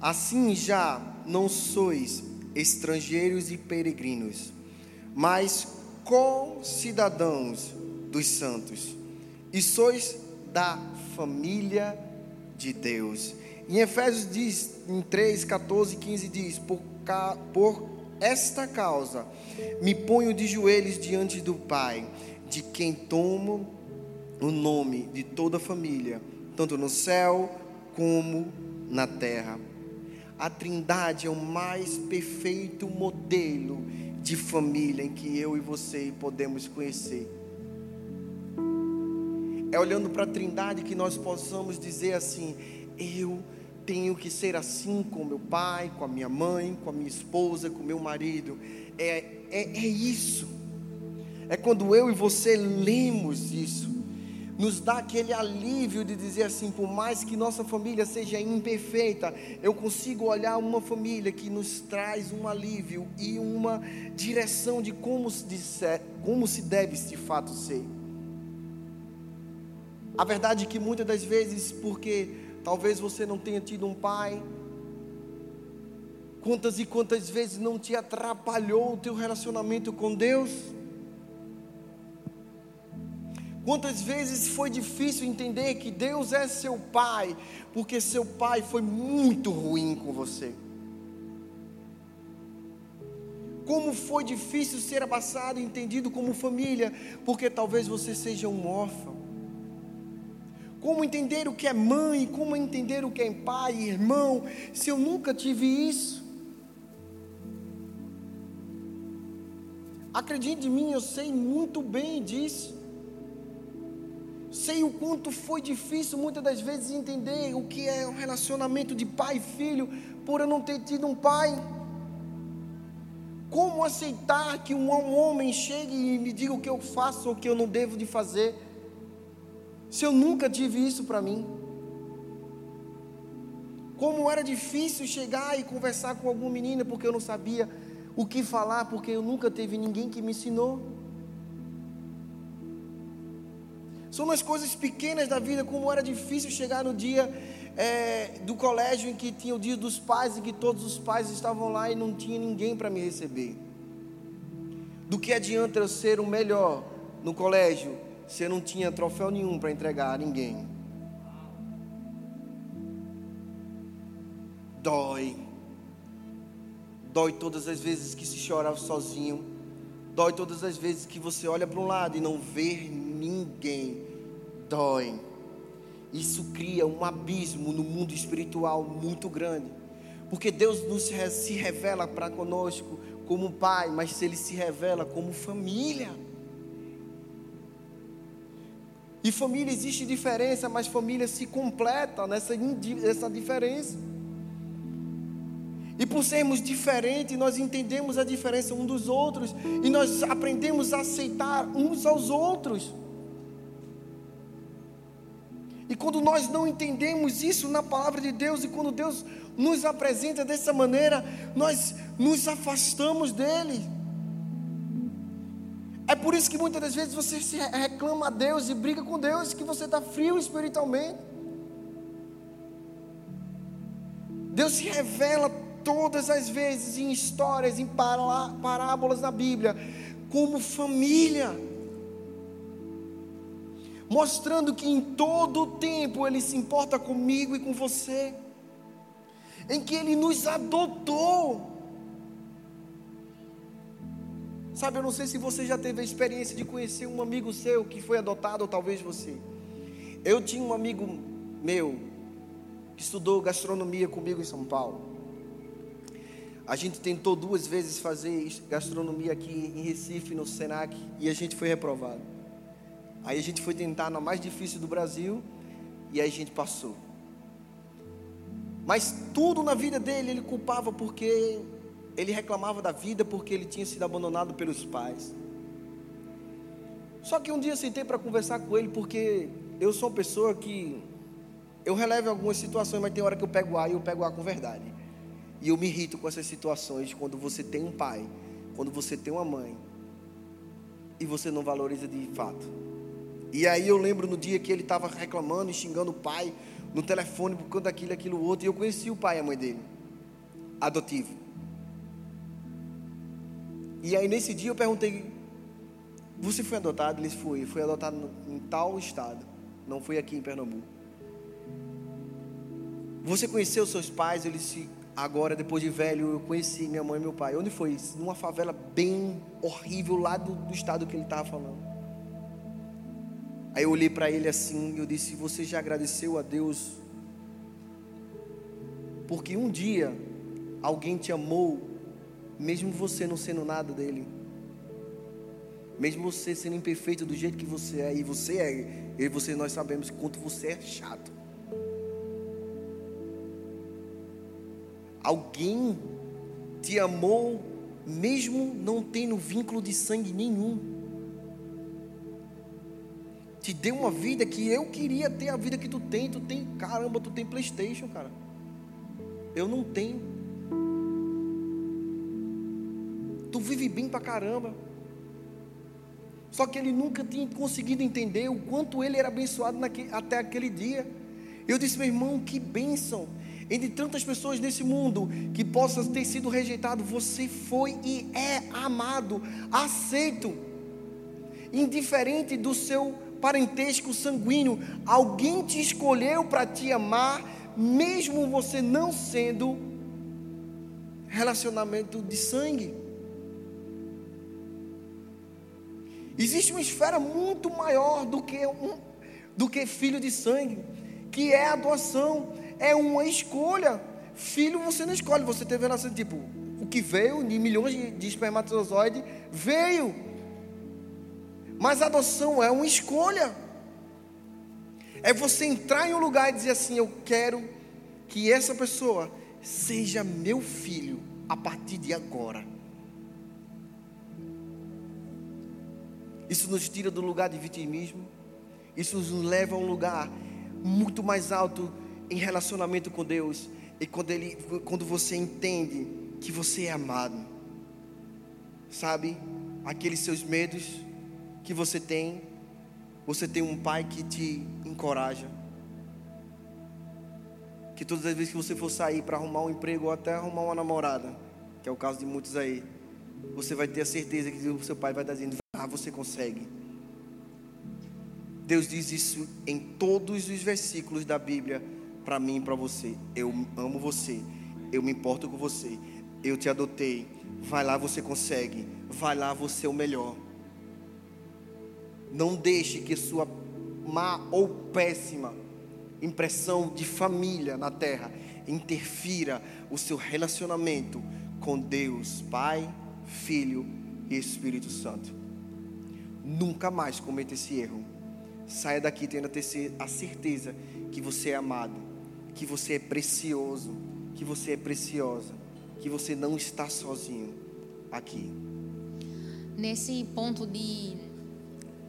[0.00, 2.22] Assim já não sois
[2.54, 4.52] estrangeiros e peregrinos,
[5.12, 5.66] mas
[6.04, 7.74] co-cidadãos
[8.12, 8.96] dos santos,
[9.52, 10.20] e sois
[10.52, 10.78] da
[11.16, 12.07] família de
[12.72, 13.34] Deus.
[13.68, 16.80] Em Efésios diz, em 3, 14 e 15 diz: por,
[17.52, 17.88] por
[18.20, 19.26] esta causa,
[19.80, 22.08] me ponho de joelhos diante do Pai,
[22.48, 23.66] de quem tomo
[24.40, 26.20] o nome de toda a família,
[26.56, 27.50] tanto no céu
[27.94, 28.52] como
[28.88, 29.58] na terra.
[30.38, 33.84] A Trindade é o mais perfeito modelo
[34.22, 37.37] de família em que eu e você podemos conhecer.
[39.70, 42.56] É olhando para a Trindade que nós possamos dizer assim:
[42.98, 43.42] eu
[43.84, 47.68] tenho que ser assim com meu pai, com a minha mãe, com a minha esposa,
[47.68, 48.58] com meu marido.
[48.98, 50.48] É, é, é isso.
[51.48, 53.88] É quando eu e você lemos isso,
[54.58, 59.74] nos dá aquele alívio de dizer assim: por mais que nossa família seja imperfeita, eu
[59.74, 63.82] consigo olhar uma família que nos traz um alívio e uma
[64.16, 67.82] direção de como se, disser, como se deve de fato ser.
[70.18, 74.42] A verdade é que muitas das vezes, porque Talvez você não tenha tido um pai.
[76.42, 80.50] Quantas e quantas vezes não te atrapalhou o teu relacionamento com Deus?
[83.64, 87.34] Quantas vezes foi difícil entender que Deus é seu pai,
[87.72, 90.52] porque seu pai foi muito ruim com você?
[93.66, 96.92] Como foi difícil ser abraçado e entendido como família,
[97.24, 99.17] porque talvez você seja um órfão.
[100.88, 104.96] Como entender o que é mãe, como entender o que é pai, irmão, se eu
[104.96, 106.24] nunca tive isso?
[110.14, 112.74] Acredite em mim, eu sei muito bem disso.
[114.50, 119.04] Sei o quanto foi difícil muitas das vezes entender o que é o relacionamento de
[119.04, 119.90] pai e filho,
[120.24, 121.50] por eu não ter tido um pai.
[123.50, 127.38] Como aceitar que um homem chegue e me diga o que eu faço ou o
[127.38, 128.67] que eu não devo de fazer?
[129.90, 131.46] Se eu nunca tive isso para mim.
[133.96, 137.68] Como era difícil chegar e conversar com alguma menina porque eu não sabia
[138.14, 140.80] o que falar, porque eu nunca teve ninguém que me ensinou.
[144.10, 147.32] São nas coisas pequenas da vida, como era difícil chegar no dia
[147.76, 151.30] é, do colégio em que tinha o dia dos pais e que todos os pais
[151.30, 153.56] estavam lá e não tinha ninguém para me receber.
[155.08, 156.84] Do que adianta eu ser o melhor
[157.22, 160.68] no colégio você não tinha troféu nenhum para entregar a ninguém.
[164.82, 165.34] Dói.
[167.10, 169.44] Dói todas as vezes que se chora sozinho.
[170.14, 174.02] Dói todas as vezes que você olha para um lado e não vê ninguém.
[174.68, 175.18] Dói.
[176.12, 179.72] Isso cria um abismo no mundo espiritual muito grande.
[180.28, 186.27] Porque Deus nos se revela para conosco como pai, mas Ele se revela como família.
[189.28, 193.94] E família existe diferença, mas família se completa nessa, nessa diferença.
[195.98, 199.54] E por sermos diferentes, nós entendemos a diferença um dos outros
[199.84, 202.90] e nós aprendemos a aceitar uns aos outros.
[205.90, 209.26] E quando nós não entendemos isso na palavra de Deus e quando Deus
[209.58, 211.22] nos apresenta dessa maneira,
[211.54, 213.97] nós nos afastamos dele.
[216.08, 219.18] É por isso que muitas das vezes você se reclama a Deus e briga com
[219.18, 221.18] Deus que você está frio espiritualmente.
[224.52, 225.50] Deus se revela
[225.84, 229.76] todas as vezes em histórias, em parábolas na Bíblia,
[230.30, 231.50] como família.
[234.10, 238.34] mostrando que em todo o tempo Ele se importa comigo e com você,
[239.68, 241.67] em que Ele nos adotou.
[244.78, 247.84] Sabe, eu não sei se você já teve a experiência de conhecer um amigo seu
[247.84, 249.36] que foi adotado, ou talvez você.
[250.24, 251.18] Eu tinha um amigo
[251.60, 251.98] meu
[252.96, 255.00] que estudou gastronomia comigo em São Paulo.
[256.64, 261.56] A gente tentou duas vezes fazer gastronomia aqui em Recife, no Senac, e a gente
[261.56, 262.20] foi reprovado.
[263.24, 265.42] Aí a gente foi tentar na mais difícil do Brasil
[266.12, 266.94] e aí a gente passou.
[268.86, 271.58] Mas tudo na vida dele ele culpava porque
[272.18, 275.32] ele reclamava da vida porque ele tinha sido abandonado pelos pais.
[277.22, 279.48] Só que um dia eu sentei para conversar com ele porque
[279.78, 281.00] eu sou uma pessoa que
[281.84, 284.32] eu relevo algumas situações, mas tem hora que eu pego ar e eu pego ar
[284.32, 284.92] com verdade.
[285.62, 288.26] E eu me irrito com essas situações quando você tem um pai,
[288.74, 289.76] quando você tem uma mãe
[291.20, 292.66] e você não valoriza de fato.
[293.52, 296.52] E aí eu lembro no dia que ele estava reclamando e xingando o pai
[296.92, 298.66] no telefone por conta daquilo, aquilo outro.
[298.66, 299.78] E eu conheci o pai e a mãe dele,
[300.80, 301.47] adotivo.
[304.02, 305.32] E aí nesse dia eu perguntei:
[306.38, 307.20] Você foi adotado?
[307.20, 307.66] Ele foi.
[307.66, 309.44] Foi adotado em tal estado.
[309.86, 310.86] Não foi aqui em Pernambuco.
[313.24, 314.44] Você conheceu seus pais?
[314.44, 317.56] Ele disse: Agora, depois de velho, eu conheci minha mãe e meu pai.
[317.56, 317.96] Onde foi?
[318.16, 321.78] Numa favela bem horrível lá do, do estado que ele estava falando.
[323.74, 326.92] Aí eu olhei para ele assim e eu disse: Você já agradeceu a Deus?
[329.26, 330.16] Porque um dia
[330.80, 331.97] alguém te amou,
[332.58, 334.26] mesmo você não sendo nada dele.
[335.98, 339.72] Mesmo você sendo imperfeito do jeito que você é, e você é, e você nós
[339.72, 341.32] sabemos quanto você é chato.
[345.22, 345.98] Alguém
[346.80, 347.60] te amou,
[348.06, 350.98] mesmo não tendo vínculo de sangue nenhum
[353.68, 356.30] te deu uma vida que eu queria ter a vida que tu tem.
[356.30, 358.30] Tu tem, caramba, tu tem PlayStation, cara.
[359.54, 360.37] Eu não tenho.
[363.50, 364.74] Tu vive bem pra caramba.
[366.50, 369.78] Só que ele nunca tinha conseguido entender o quanto ele era abençoado
[370.12, 371.06] até aquele dia.
[371.66, 373.28] Eu disse, meu irmão, que bênção.
[373.70, 379.42] Entre tantas pessoas nesse mundo que possam ter sido rejeitado, você foi e é amado,
[379.70, 380.56] aceito,
[381.70, 384.78] indiferente do seu parentesco sanguíneo.
[385.04, 387.44] Alguém te escolheu para te amar,
[387.76, 389.76] mesmo você não sendo
[391.26, 392.94] relacionamento de sangue.
[396.38, 398.96] Existe uma esfera muito maior do que um,
[399.56, 400.78] do que filho de sangue,
[401.30, 404.00] que é a doação, é uma escolha.
[404.34, 406.36] Filho você não escolhe, você teve relação tipo,
[406.80, 410.28] o que veio de milhões de, de espermatozoides veio
[411.78, 413.54] mas a adoção é uma escolha.
[415.22, 417.62] É você entrar em um lugar e dizer assim: Eu quero
[418.26, 419.30] que essa pessoa
[419.62, 422.66] seja meu filho a partir de agora.
[426.48, 428.26] Isso nos tira do lugar de vitimismo.
[428.96, 430.30] Isso nos leva a um lugar
[430.82, 431.90] muito mais alto
[432.30, 433.68] em relacionamento com Deus.
[434.00, 436.06] E quando, ele, quando você entende
[436.40, 437.36] que você é amado,
[438.90, 439.36] sabe?
[439.84, 441.00] Aqueles seus medos,
[441.64, 442.42] que você tem,
[443.26, 445.46] você tem um pai que te encoraja.
[447.94, 450.62] Que todas as vezes que você for sair para arrumar um emprego ou até arrumar
[450.62, 451.36] uma namorada,
[451.82, 452.82] que é o caso de muitos aí,
[453.54, 456.66] você vai ter a certeza que o seu pai vai estar dizendo: Ah, você consegue.
[458.66, 461.80] Deus diz isso em todos os versículos da Bíblia
[462.24, 463.14] para mim e para você.
[463.36, 464.40] Eu amo você,
[464.92, 465.96] eu me importo com você,
[466.42, 467.28] eu te adotei.
[467.62, 468.88] Vai lá, você consegue.
[469.08, 470.34] Vai lá, você é o melhor.
[472.32, 473.46] Não deixe que sua
[474.04, 475.54] má ou péssima
[476.20, 478.32] impressão de família na terra
[478.66, 481.22] interfira o seu relacionamento
[481.60, 482.92] com Deus, Pai,
[483.24, 483.86] Filho
[484.28, 485.37] e Espírito Santo.
[486.48, 488.02] Nunca mais cometa esse erro.
[488.66, 489.50] Saia daqui tendo
[489.98, 490.74] a certeza
[491.12, 491.94] que você é amado,
[492.54, 493.94] que você é precioso,
[494.34, 495.52] que você é preciosa,
[496.00, 497.54] que você não está sozinho
[498.10, 498.50] aqui.
[499.76, 501.18] Nesse ponto de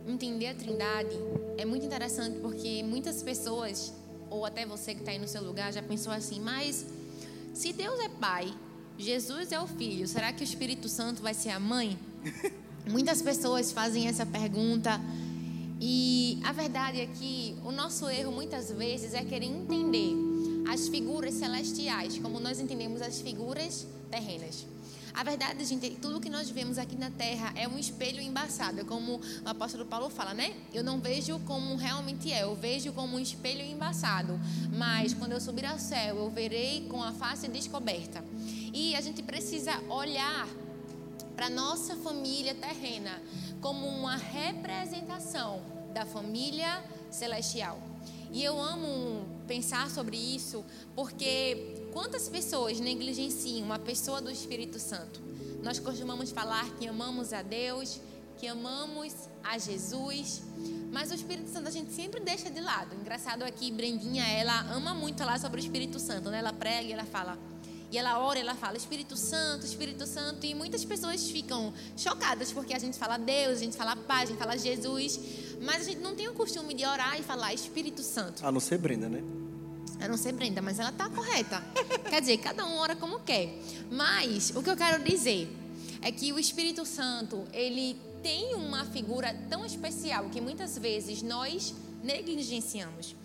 [0.07, 1.17] entender a Trindade
[1.57, 3.93] é muito interessante porque muitas pessoas,
[4.29, 6.85] ou até você que está aí no seu lugar, já pensou assim: mas
[7.53, 8.53] se Deus é Pai,
[8.97, 11.99] Jesus é o Filho, será que o Espírito Santo vai ser a mãe?
[12.89, 14.99] Muitas pessoas fazem essa pergunta.
[15.79, 20.15] E a verdade é que o nosso erro muitas vezes é querer entender
[20.67, 24.65] as figuras celestiais como nós entendemos as figuras terrenas.
[25.13, 28.83] A verdade, gente, é tudo que nós vemos aqui na terra é um espelho embaçado,
[28.85, 30.53] como o apóstolo Paulo fala, né?
[30.73, 34.39] Eu não vejo como realmente é, eu vejo como um espelho embaçado.
[34.75, 38.23] Mas quando eu subir ao céu, eu verei com a face descoberta.
[38.73, 40.47] E a gente precisa olhar
[41.39, 43.17] para nossa família terrena
[43.61, 45.61] como uma representação
[45.93, 47.79] da família celestial.
[48.29, 55.21] E eu amo pensar sobre isso porque quantas pessoas negligenciam uma pessoa do Espírito Santo?
[55.63, 58.01] Nós costumamos falar que amamos a Deus,
[58.37, 60.41] que amamos a Jesus,
[60.91, 62.93] mas o Espírito Santo a gente sempre deixa de lado.
[62.95, 66.39] Engraçado aqui, Brendinha, ela ama muito falar sobre o Espírito Santo, né?
[66.39, 67.39] Ela prega e ela fala,
[67.91, 72.73] e ela ora, ela fala Espírito Santo, Espírito Santo, e muitas pessoas ficam chocadas porque
[72.73, 75.19] a gente fala Deus, a gente fala paz, a gente fala Jesus,
[75.61, 78.45] mas a gente não tem o costume de orar e falar Espírito Santo.
[78.45, 79.23] A não ser Brenda, né?
[79.99, 81.63] A não ser Brenda, mas ela tá correta.
[82.09, 83.59] quer dizer, cada um ora como quer.
[83.91, 85.51] Mas o que eu quero dizer
[86.01, 91.73] é que o Espírito Santo, ele tem uma figura tão especial que muitas vezes nós
[92.03, 93.15] negligenciamos.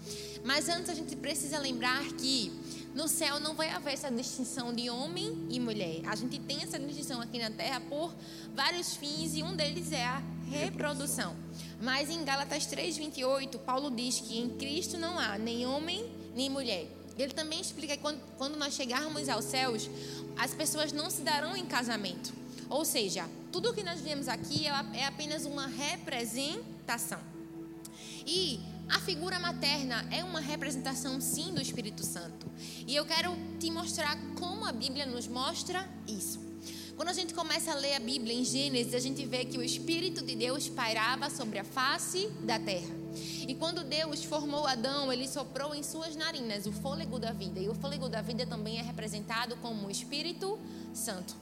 [0.45, 2.53] Mas antes a gente precisa lembrar que
[2.95, 6.03] no céu não vai haver essa distinção de homem e mulher.
[6.07, 8.15] A gente tem essa distinção aqui na terra por
[8.55, 11.35] vários fins e um deles é a reprodução.
[11.83, 16.87] Mas em Gálatas 3:28, Paulo diz que em Cristo não há nem homem nem mulher.
[17.19, 19.89] Ele também explica que quando, quando nós chegarmos aos céus,
[20.37, 22.33] as pessoas não se darão em casamento.
[22.69, 27.21] Ou seja, tudo o que nós vemos aqui é, é apenas uma representação.
[28.27, 32.44] E a figura materna é uma representação, sim, do Espírito Santo.
[32.87, 36.39] E eu quero te mostrar como a Bíblia nos mostra isso.
[36.97, 39.63] Quando a gente começa a ler a Bíblia em Gênesis, a gente vê que o
[39.63, 42.95] Espírito de Deus pairava sobre a face da terra.
[43.49, 47.59] E quando Deus formou Adão, ele soprou em suas narinas o fôlego da vida.
[47.59, 50.59] E o fôlego da vida também é representado como o Espírito
[50.93, 51.35] Santo.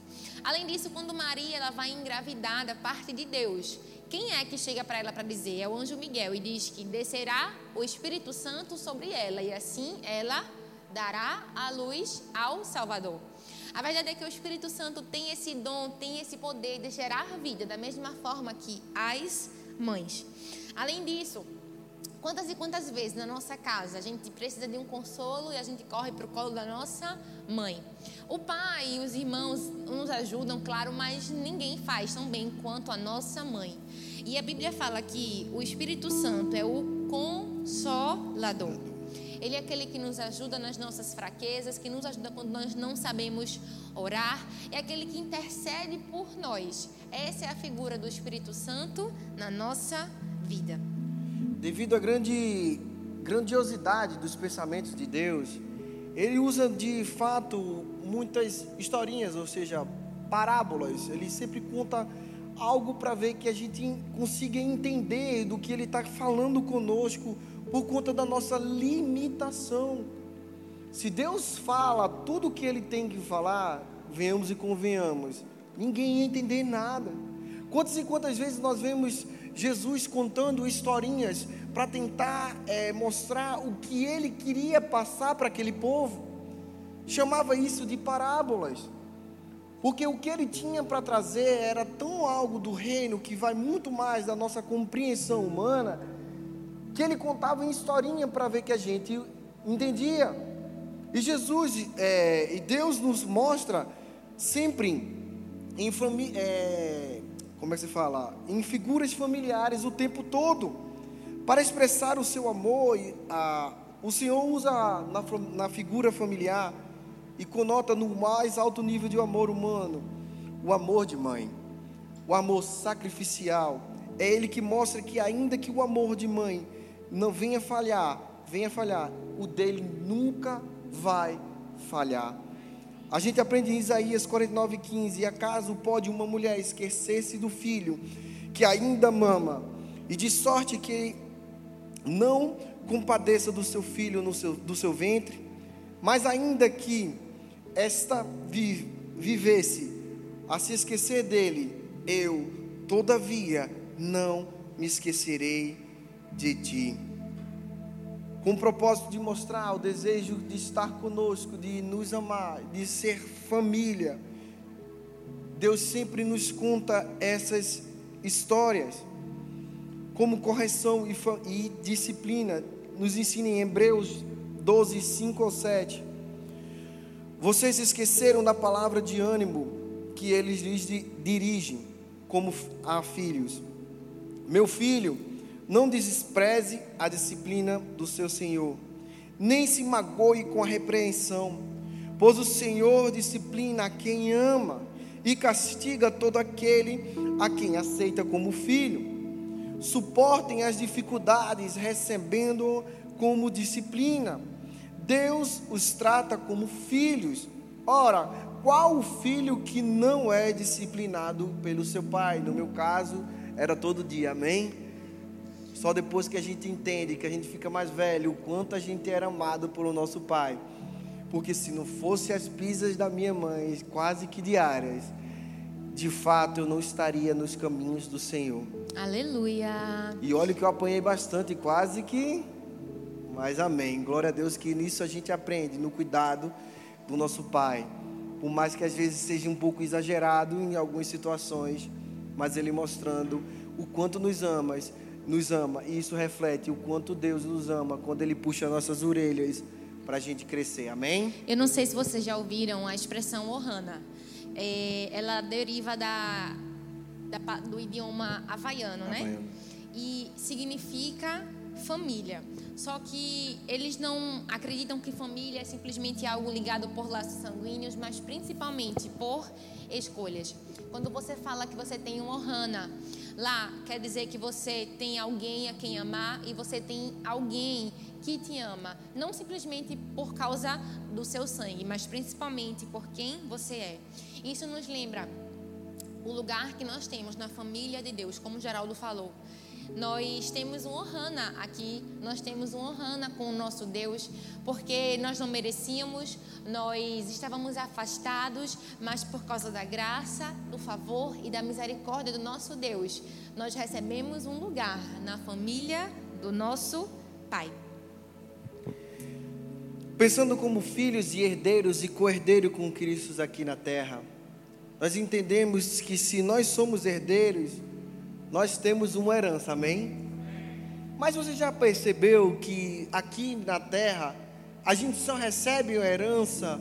[0.43, 3.77] Além disso, quando Maria ela vai engravidar da parte de Deus,
[4.09, 5.59] quem é que chega para ela para dizer?
[5.59, 9.97] É o anjo Miguel e diz que descerá o Espírito Santo sobre ela e assim
[10.03, 10.43] ela
[10.93, 13.19] dará a luz ao Salvador.
[13.73, 17.25] A verdade é que o Espírito Santo tem esse dom, tem esse poder de gerar
[17.39, 20.25] vida da mesma forma que as mães.
[20.75, 21.43] Além disso,
[22.21, 25.63] quantas e quantas vezes na nossa casa a gente precisa de um consolo e a
[25.63, 27.19] gente corre para o colo da nossa
[27.49, 27.83] mãe?
[28.29, 32.97] O pai e os irmãos nos ajudam, claro, mas ninguém faz tão bem quanto a
[32.97, 33.75] nossa mãe.
[34.23, 38.92] E a Bíblia fala que o Espírito Santo é o consolador.
[39.43, 42.95] Ele é aquele que nos ajuda nas nossas fraquezas, que nos ajuda quando nós não
[42.95, 43.59] sabemos
[43.93, 44.41] orar,
[44.71, 46.89] é aquele que intercede por nós.
[47.11, 50.09] Essa é a figura do Espírito Santo na nossa
[50.45, 50.79] vida.
[51.59, 52.79] Devido à grande
[53.21, 55.59] grandiosidade dos pensamentos de Deus,
[56.15, 59.85] ele usa de fato muitas historinhas, ou seja,
[60.29, 61.09] parábolas.
[61.09, 62.07] Ele sempre conta
[62.55, 67.37] algo para ver que a gente consiga entender do que ele está falando conosco
[67.73, 70.05] por conta da nossa limitação.
[70.91, 75.43] Se Deus fala tudo o que Ele tem que falar, venhamos e convenhamos,
[75.75, 77.09] ninguém ia entender nada.
[77.71, 84.05] Quantas e quantas vezes nós vemos Jesus contando historinhas para tentar é, mostrar o que
[84.05, 86.21] Ele queria passar para aquele povo?
[87.07, 88.87] Chamava isso de parábolas.
[89.81, 93.91] Porque o que ele tinha para trazer era tão algo do reino que vai muito
[93.91, 96.12] mais da nossa compreensão humana
[96.93, 99.19] que ele contava em historinha para ver que a gente
[99.65, 100.33] entendia.
[101.13, 103.87] E Jesus é, e Deus nos mostra
[104.37, 105.15] sempre
[105.77, 107.21] em família, é,
[107.59, 110.75] como é que se fala, em figuras familiares o tempo todo
[111.45, 112.99] para expressar o seu amor.
[113.29, 115.23] A, o Senhor usa na,
[115.53, 116.73] na figura familiar
[117.39, 120.03] e conota no mais alto nível de amor humano
[120.63, 121.49] o amor de mãe,
[122.27, 123.81] o amor sacrificial.
[124.17, 126.65] É Ele que mostra que ainda que o amor de mãe
[127.13, 128.19] não venha falhar,
[128.51, 130.59] venha falhar, o dele nunca
[130.91, 131.39] vai
[131.87, 132.35] falhar.
[133.11, 137.99] A gente aprende em Isaías 49:15, e acaso pode uma mulher esquecer-se do filho
[138.51, 139.63] que ainda mama,
[140.09, 141.15] e de sorte que
[142.03, 142.57] não
[142.87, 145.39] compadeça do seu filho no seu, do seu ventre,
[146.01, 147.13] mas ainda que
[147.75, 149.93] esta vi, vivesse
[150.49, 151.71] a se esquecer dele,
[152.05, 152.47] eu,
[152.87, 155.82] todavia, não me esquecerei
[156.37, 156.97] de ti.
[158.43, 163.17] Com o propósito de mostrar o desejo de estar conosco, de nos amar, de ser
[163.17, 164.19] família.
[165.57, 167.83] Deus sempre nos conta essas
[168.23, 168.95] histórias
[170.13, 171.15] como correção e,
[171.47, 172.63] e disciplina.
[172.99, 174.23] Nos ensina em Hebreus
[174.61, 176.03] 12, 5 ou 7.
[177.39, 179.67] Vocês esqueceram da palavra de ânimo
[180.15, 181.79] que eles lhes di- dirigem,
[182.27, 182.53] como
[182.83, 183.61] a filhos.
[184.47, 185.17] Meu filho,
[185.67, 188.77] não despreze a disciplina do seu Senhor,
[189.39, 191.59] nem se magoe com a repreensão,
[192.19, 194.81] pois o Senhor disciplina a quem ama
[195.23, 199.11] e castiga todo aquele a quem aceita como filho.
[199.79, 202.83] Suportem as dificuldades, recebendo
[203.17, 204.39] como disciplina.
[204.99, 207.47] Deus os trata como filhos.
[207.85, 208.29] Ora,
[208.63, 212.39] qual o filho que não é disciplinado pelo seu pai?
[212.39, 213.25] No meu caso,
[213.57, 214.82] era todo dia, amém?
[215.83, 218.79] Só depois que a gente entende, que a gente fica mais velho, o quanto a
[218.79, 220.57] gente era amado pelo nosso pai.
[221.29, 225.03] Porque se não fosse as pisas da minha mãe, quase que diárias,
[225.93, 228.63] de fato eu não estaria nos caminhos do Senhor.
[228.95, 230.15] Aleluia.
[230.21, 232.45] E olha que eu apanhei bastante, quase que.
[233.35, 234.05] Mas amém.
[234.05, 236.49] Glória a Deus que nisso a gente aprende, no cuidado
[237.05, 237.85] do nosso Pai.
[238.39, 241.91] Por mais que às vezes seja um pouco exagerado em algumas situações,
[242.37, 243.43] mas Ele mostrando
[243.77, 244.77] o quanto nos ama,
[245.27, 245.83] nos ama.
[245.83, 249.63] E isso reflete o quanto Deus nos ama quando Ele puxa nossas orelhas
[250.05, 250.89] para a gente crescer.
[250.89, 251.33] Amém?
[251.47, 254.01] Eu não sei se vocês já ouviram a expressão Ohana.
[254.55, 256.55] É, ela deriva da,
[257.29, 259.19] da do idioma havaiano, né?
[259.19, 259.49] Havaiano.
[259.95, 261.47] E significa
[261.85, 262.43] família.
[262.75, 268.19] Só que eles não acreditam que família é simplesmente algo ligado por laços sanguíneos, mas
[268.19, 269.49] principalmente por
[269.91, 270.55] escolhas.
[270.91, 272.89] Quando você fala que você tem um Ohana,
[273.37, 278.37] lá quer dizer que você tem alguém a quem amar e você tem alguém que
[278.37, 280.79] te ama, não simplesmente por causa
[281.13, 283.99] do seu sangue, mas principalmente por quem você é.
[284.43, 285.27] Isso nos lembra
[286.25, 289.31] o lugar que nós temos na família de Deus, como Geraldo falou.
[289.95, 294.29] Nós temos um Ohana aqui, nós temos um Ohana com o nosso Deus,
[294.65, 301.49] porque nós não merecíamos, nós estávamos afastados, mas por causa da graça, do favor e
[301.49, 303.21] da misericórdia do nosso Deus,
[303.55, 306.11] nós recebemos um lugar na família
[306.41, 307.07] do nosso
[307.49, 307.71] Pai.
[310.17, 314.21] Pensando como filhos e herdeiros e co-herdeiros com Cristo aqui na terra,
[314.99, 317.71] nós entendemos que se nós somos herdeiros,
[318.53, 320.29] nós temos uma herança, amém?
[321.17, 324.35] Mas você já percebeu que aqui na terra,
[324.85, 326.79] a gente só recebe a herança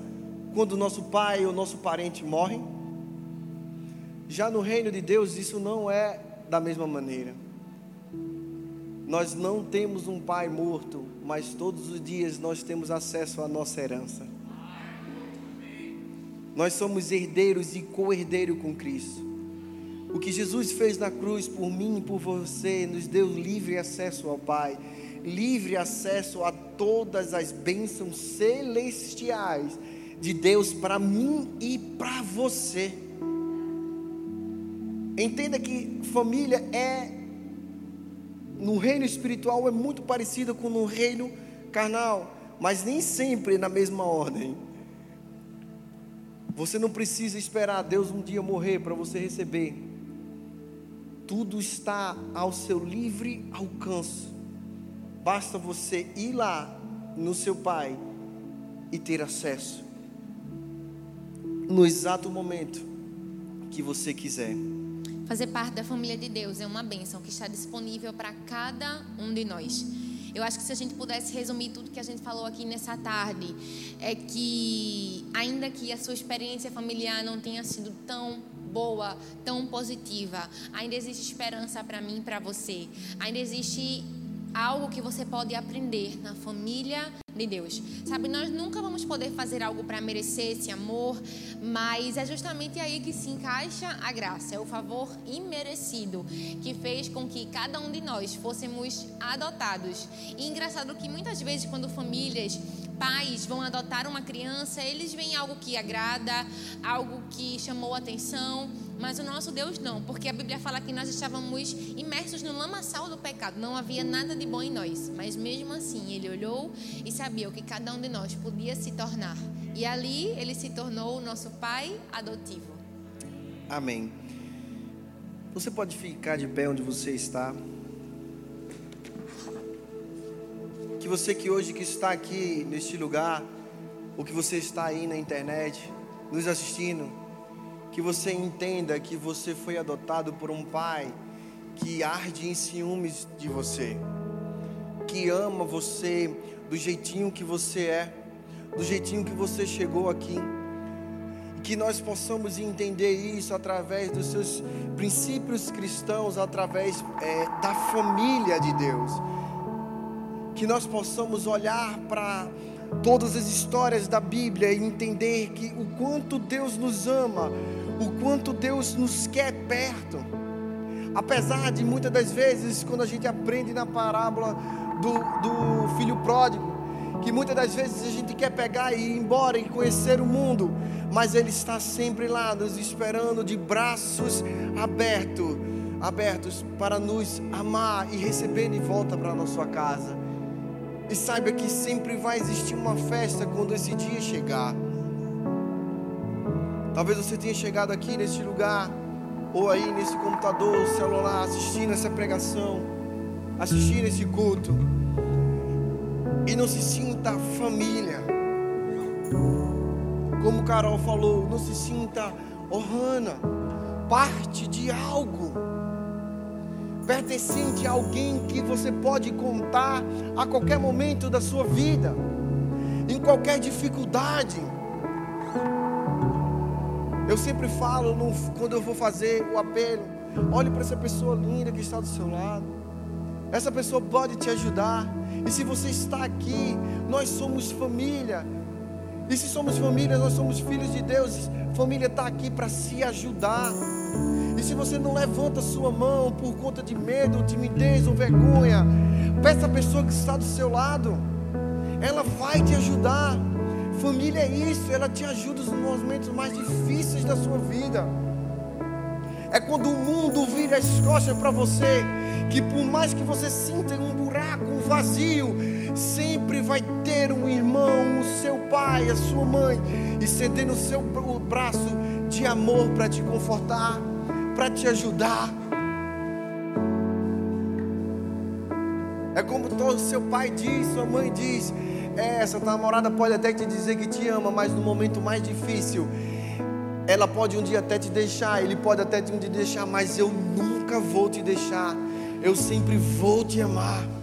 [0.54, 2.60] quando o nosso pai ou nosso parente morre?
[4.28, 6.20] Já no reino de Deus, isso não é
[6.50, 7.34] da mesma maneira.
[9.06, 13.80] Nós não temos um pai morto, mas todos os dias nós temos acesso à nossa
[13.80, 14.26] herança.
[16.54, 19.31] Nós somos herdeiros e co-herdeiros com Cristo.
[20.14, 24.28] O que Jesus fez na cruz por mim e por você nos deu livre acesso
[24.28, 24.78] ao Pai,
[25.24, 29.78] livre acesso a todas as bênçãos celestiais
[30.20, 32.92] de Deus para mim e para você.
[35.16, 37.10] Entenda que família é
[38.58, 41.32] no reino espiritual é muito parecida com no reino
[41.72, 44.56] carnal, mas nem sempre na mesma ordem.
[46.54, 49.91] Você não precisa esperar Deus um dia morrer para você receber.
[51.32, 54.28] Tudo está ao seu livre alcance.
[55.24, 56.78] Basta você ir lá
[57.16, 57.98] no seu Pai
[58.92, 59.82] e ter acesso
[61.70, 62.82] no exato momento
[63.70, 64.54] que você quiser.
[65.26, 69.32] Fazer parte da família de Deus é uma bênção que está disponível para cada um
[69.32, 69.86] de nós.
[70.34, 72.94] Eu acho que se a gente pudesse resumir tudo que a gente falou aqui nessa
[72.98, 73.56] tarde,
[74.00, 80.48] é que, ainda que a sua experiência familiar não tenha sido tão boa, tão positiva,
[80.72, 82.88] ainda existe esperança para mim e para você.
[83.20, 84.04] Ainda existe
[84.54, 87.82] algo que você pode aprender na família de Deus.
[88.06, 91.20] Sabe, nós nunca vamos poder fazer algo para merecer esse amor,
[91.62, 96.24] mas é justamente aí que se encaixa a graça, é o favor imerecido
[96.62, 100.06] que fez com que cada um de nós fôssemos adotados.
[100.36, 102.58] E engraçado que muitas vezes quando famílias
[102.98, 106.46] pais vão adotar uma criança, eles veem algo que agrada,
[106.84, 111.08] algo que chamou atenção, mas o nosso Deus não, porque a Bíblia fala que nós
[111.08, 115.72] estávamos imersos no lamaçal do pecado, não havia nada de bom em nós, mas mesmo
[115.72, 116.70] assim ele olhou
[117.04, 119.36] e sabia o que cada um de nós podia se tornar.
[119.76, 122.72] E ali ele se tornou o nosso pai adotivo.
[123.68, 124.12] Amém.
[125.54, 127.54] Você pode ficar de pé onde você está.
[130.98, 133.40] Que você que hoje que está aqui neste lugar,
[134.16, 135.92] ou que você está aí na internet,
[136.32, 137.08] nos assistindo,
[137.92, 141.14] que você entenda que você foi adotado por um pai
[141.76, 143.96] que arde em ciúmes de você,
[145.06, 146.36] que ama você
[146.72, 148.14] do jeitinho que você é,
[148.74, 150.38] do jeitinho que você chegou aqui,
[151.62, 154.64] que nós possamos entender isso através dos seus
[154.96, 159.10] princípios cristãos, através é, da família de Deus.
[160.54, 162.48] Que nós possamos olhar para
[163.02, 167.52] todas as histórias da Bíblia e entender que o quanto Deus nos ama,
[168.00, 170.31] o quanto Deus nos quer perto.
[171.14, 174.56] Apesar de muitas das vezes, quando a gente aprende na parábola
[175.00, 176.72] do, do filho pródigo,
[177.22, 180.70] que muitas das vezes a gente quer pegar e ir embora e conhecer o mundo,
[181.12, 184.42] mas Ele está sempre lá, nos esperando de braços
[184.80, 185.56] abertos,
[186.00, 190.16] abertos para nos amar e receber de volta para a sua casa.
[191.08, 194.74] E saiba que sempre vai existir uma festa quando esse dia chegar.
[196.94, 198.90] Talvez você tenha chegado aqui neste lugar,
[199.54, 202.80] ou aí nesse computador, celular, assistindo essa pregação,
[203.58, 204.74] assistindo esse culto
[206.46, 208.20] e não se sinta família.
[210.42, 212.32] Como Carol falou, não se sinta
[212.70, 213.36] Ohana,
[214.08, 215.52] parte de algo,
[217.06, 220.02] pertencente a alguém que você pode contar
[220.36, 222.14] a qualquer momento da sua vida,
[223.08, 224.60] em qualquer dificuldade.
[227.32, 230.02] Eu sempre falo, no, quando eu vou fazer o apelo,
[230.52, 232.66] olhe para essa pessoa linda que está do seu lado.
[233.50, 235.10] Essa pessoa pode te ajudar.
[235.46, 236.76] E se você está aqui,
[237.08, 238.46] nós somos família.
[239.30, 241.50] E se somos família, nós somos filhos de Deus.
[241.72, 243.72] Família está aqui para se ajudar.
[244.58, 248.86] E se você não levanta sua mão por conta de medo, timidez ou vergonha,
[249.42, 251.16] peça a pessoa que está do seu lado.
[251.98, 253.38] Ela vai te ajudar.
[254.00, 258.04] Família é isso, ela te ajuda nos momentos mais difíceis da sua vida.
[259.50, 262.02] É quando o mundo vira as costas para você,
[262.48, 265.54] que por mais que você sinta um buraco, um vazio,
[265.94, 269.80] sempre vai ter um irmão, o seu pai, a sua mãe,
[270.20, 271.02] estendendo o seu
[271.48, 271.96] braço
[272.30, 274.00] de amor para te confortar,
[274.54, 275.50] para te ajudar.
[279.34, 281.72] É como todo seu pai diz, sua mãe diz.
[282.16, 286.06] É, essa namorada pode até te dizer que te ama, mas no momento mais difícil,
[287.06, 290.18] ela pode um dia até te deixar, ele pode até um dia te deixar, mas
[290.18, 291.96] eu nunca vou te deixar.
[292.42, 294.21] Eu sempre vou te amar.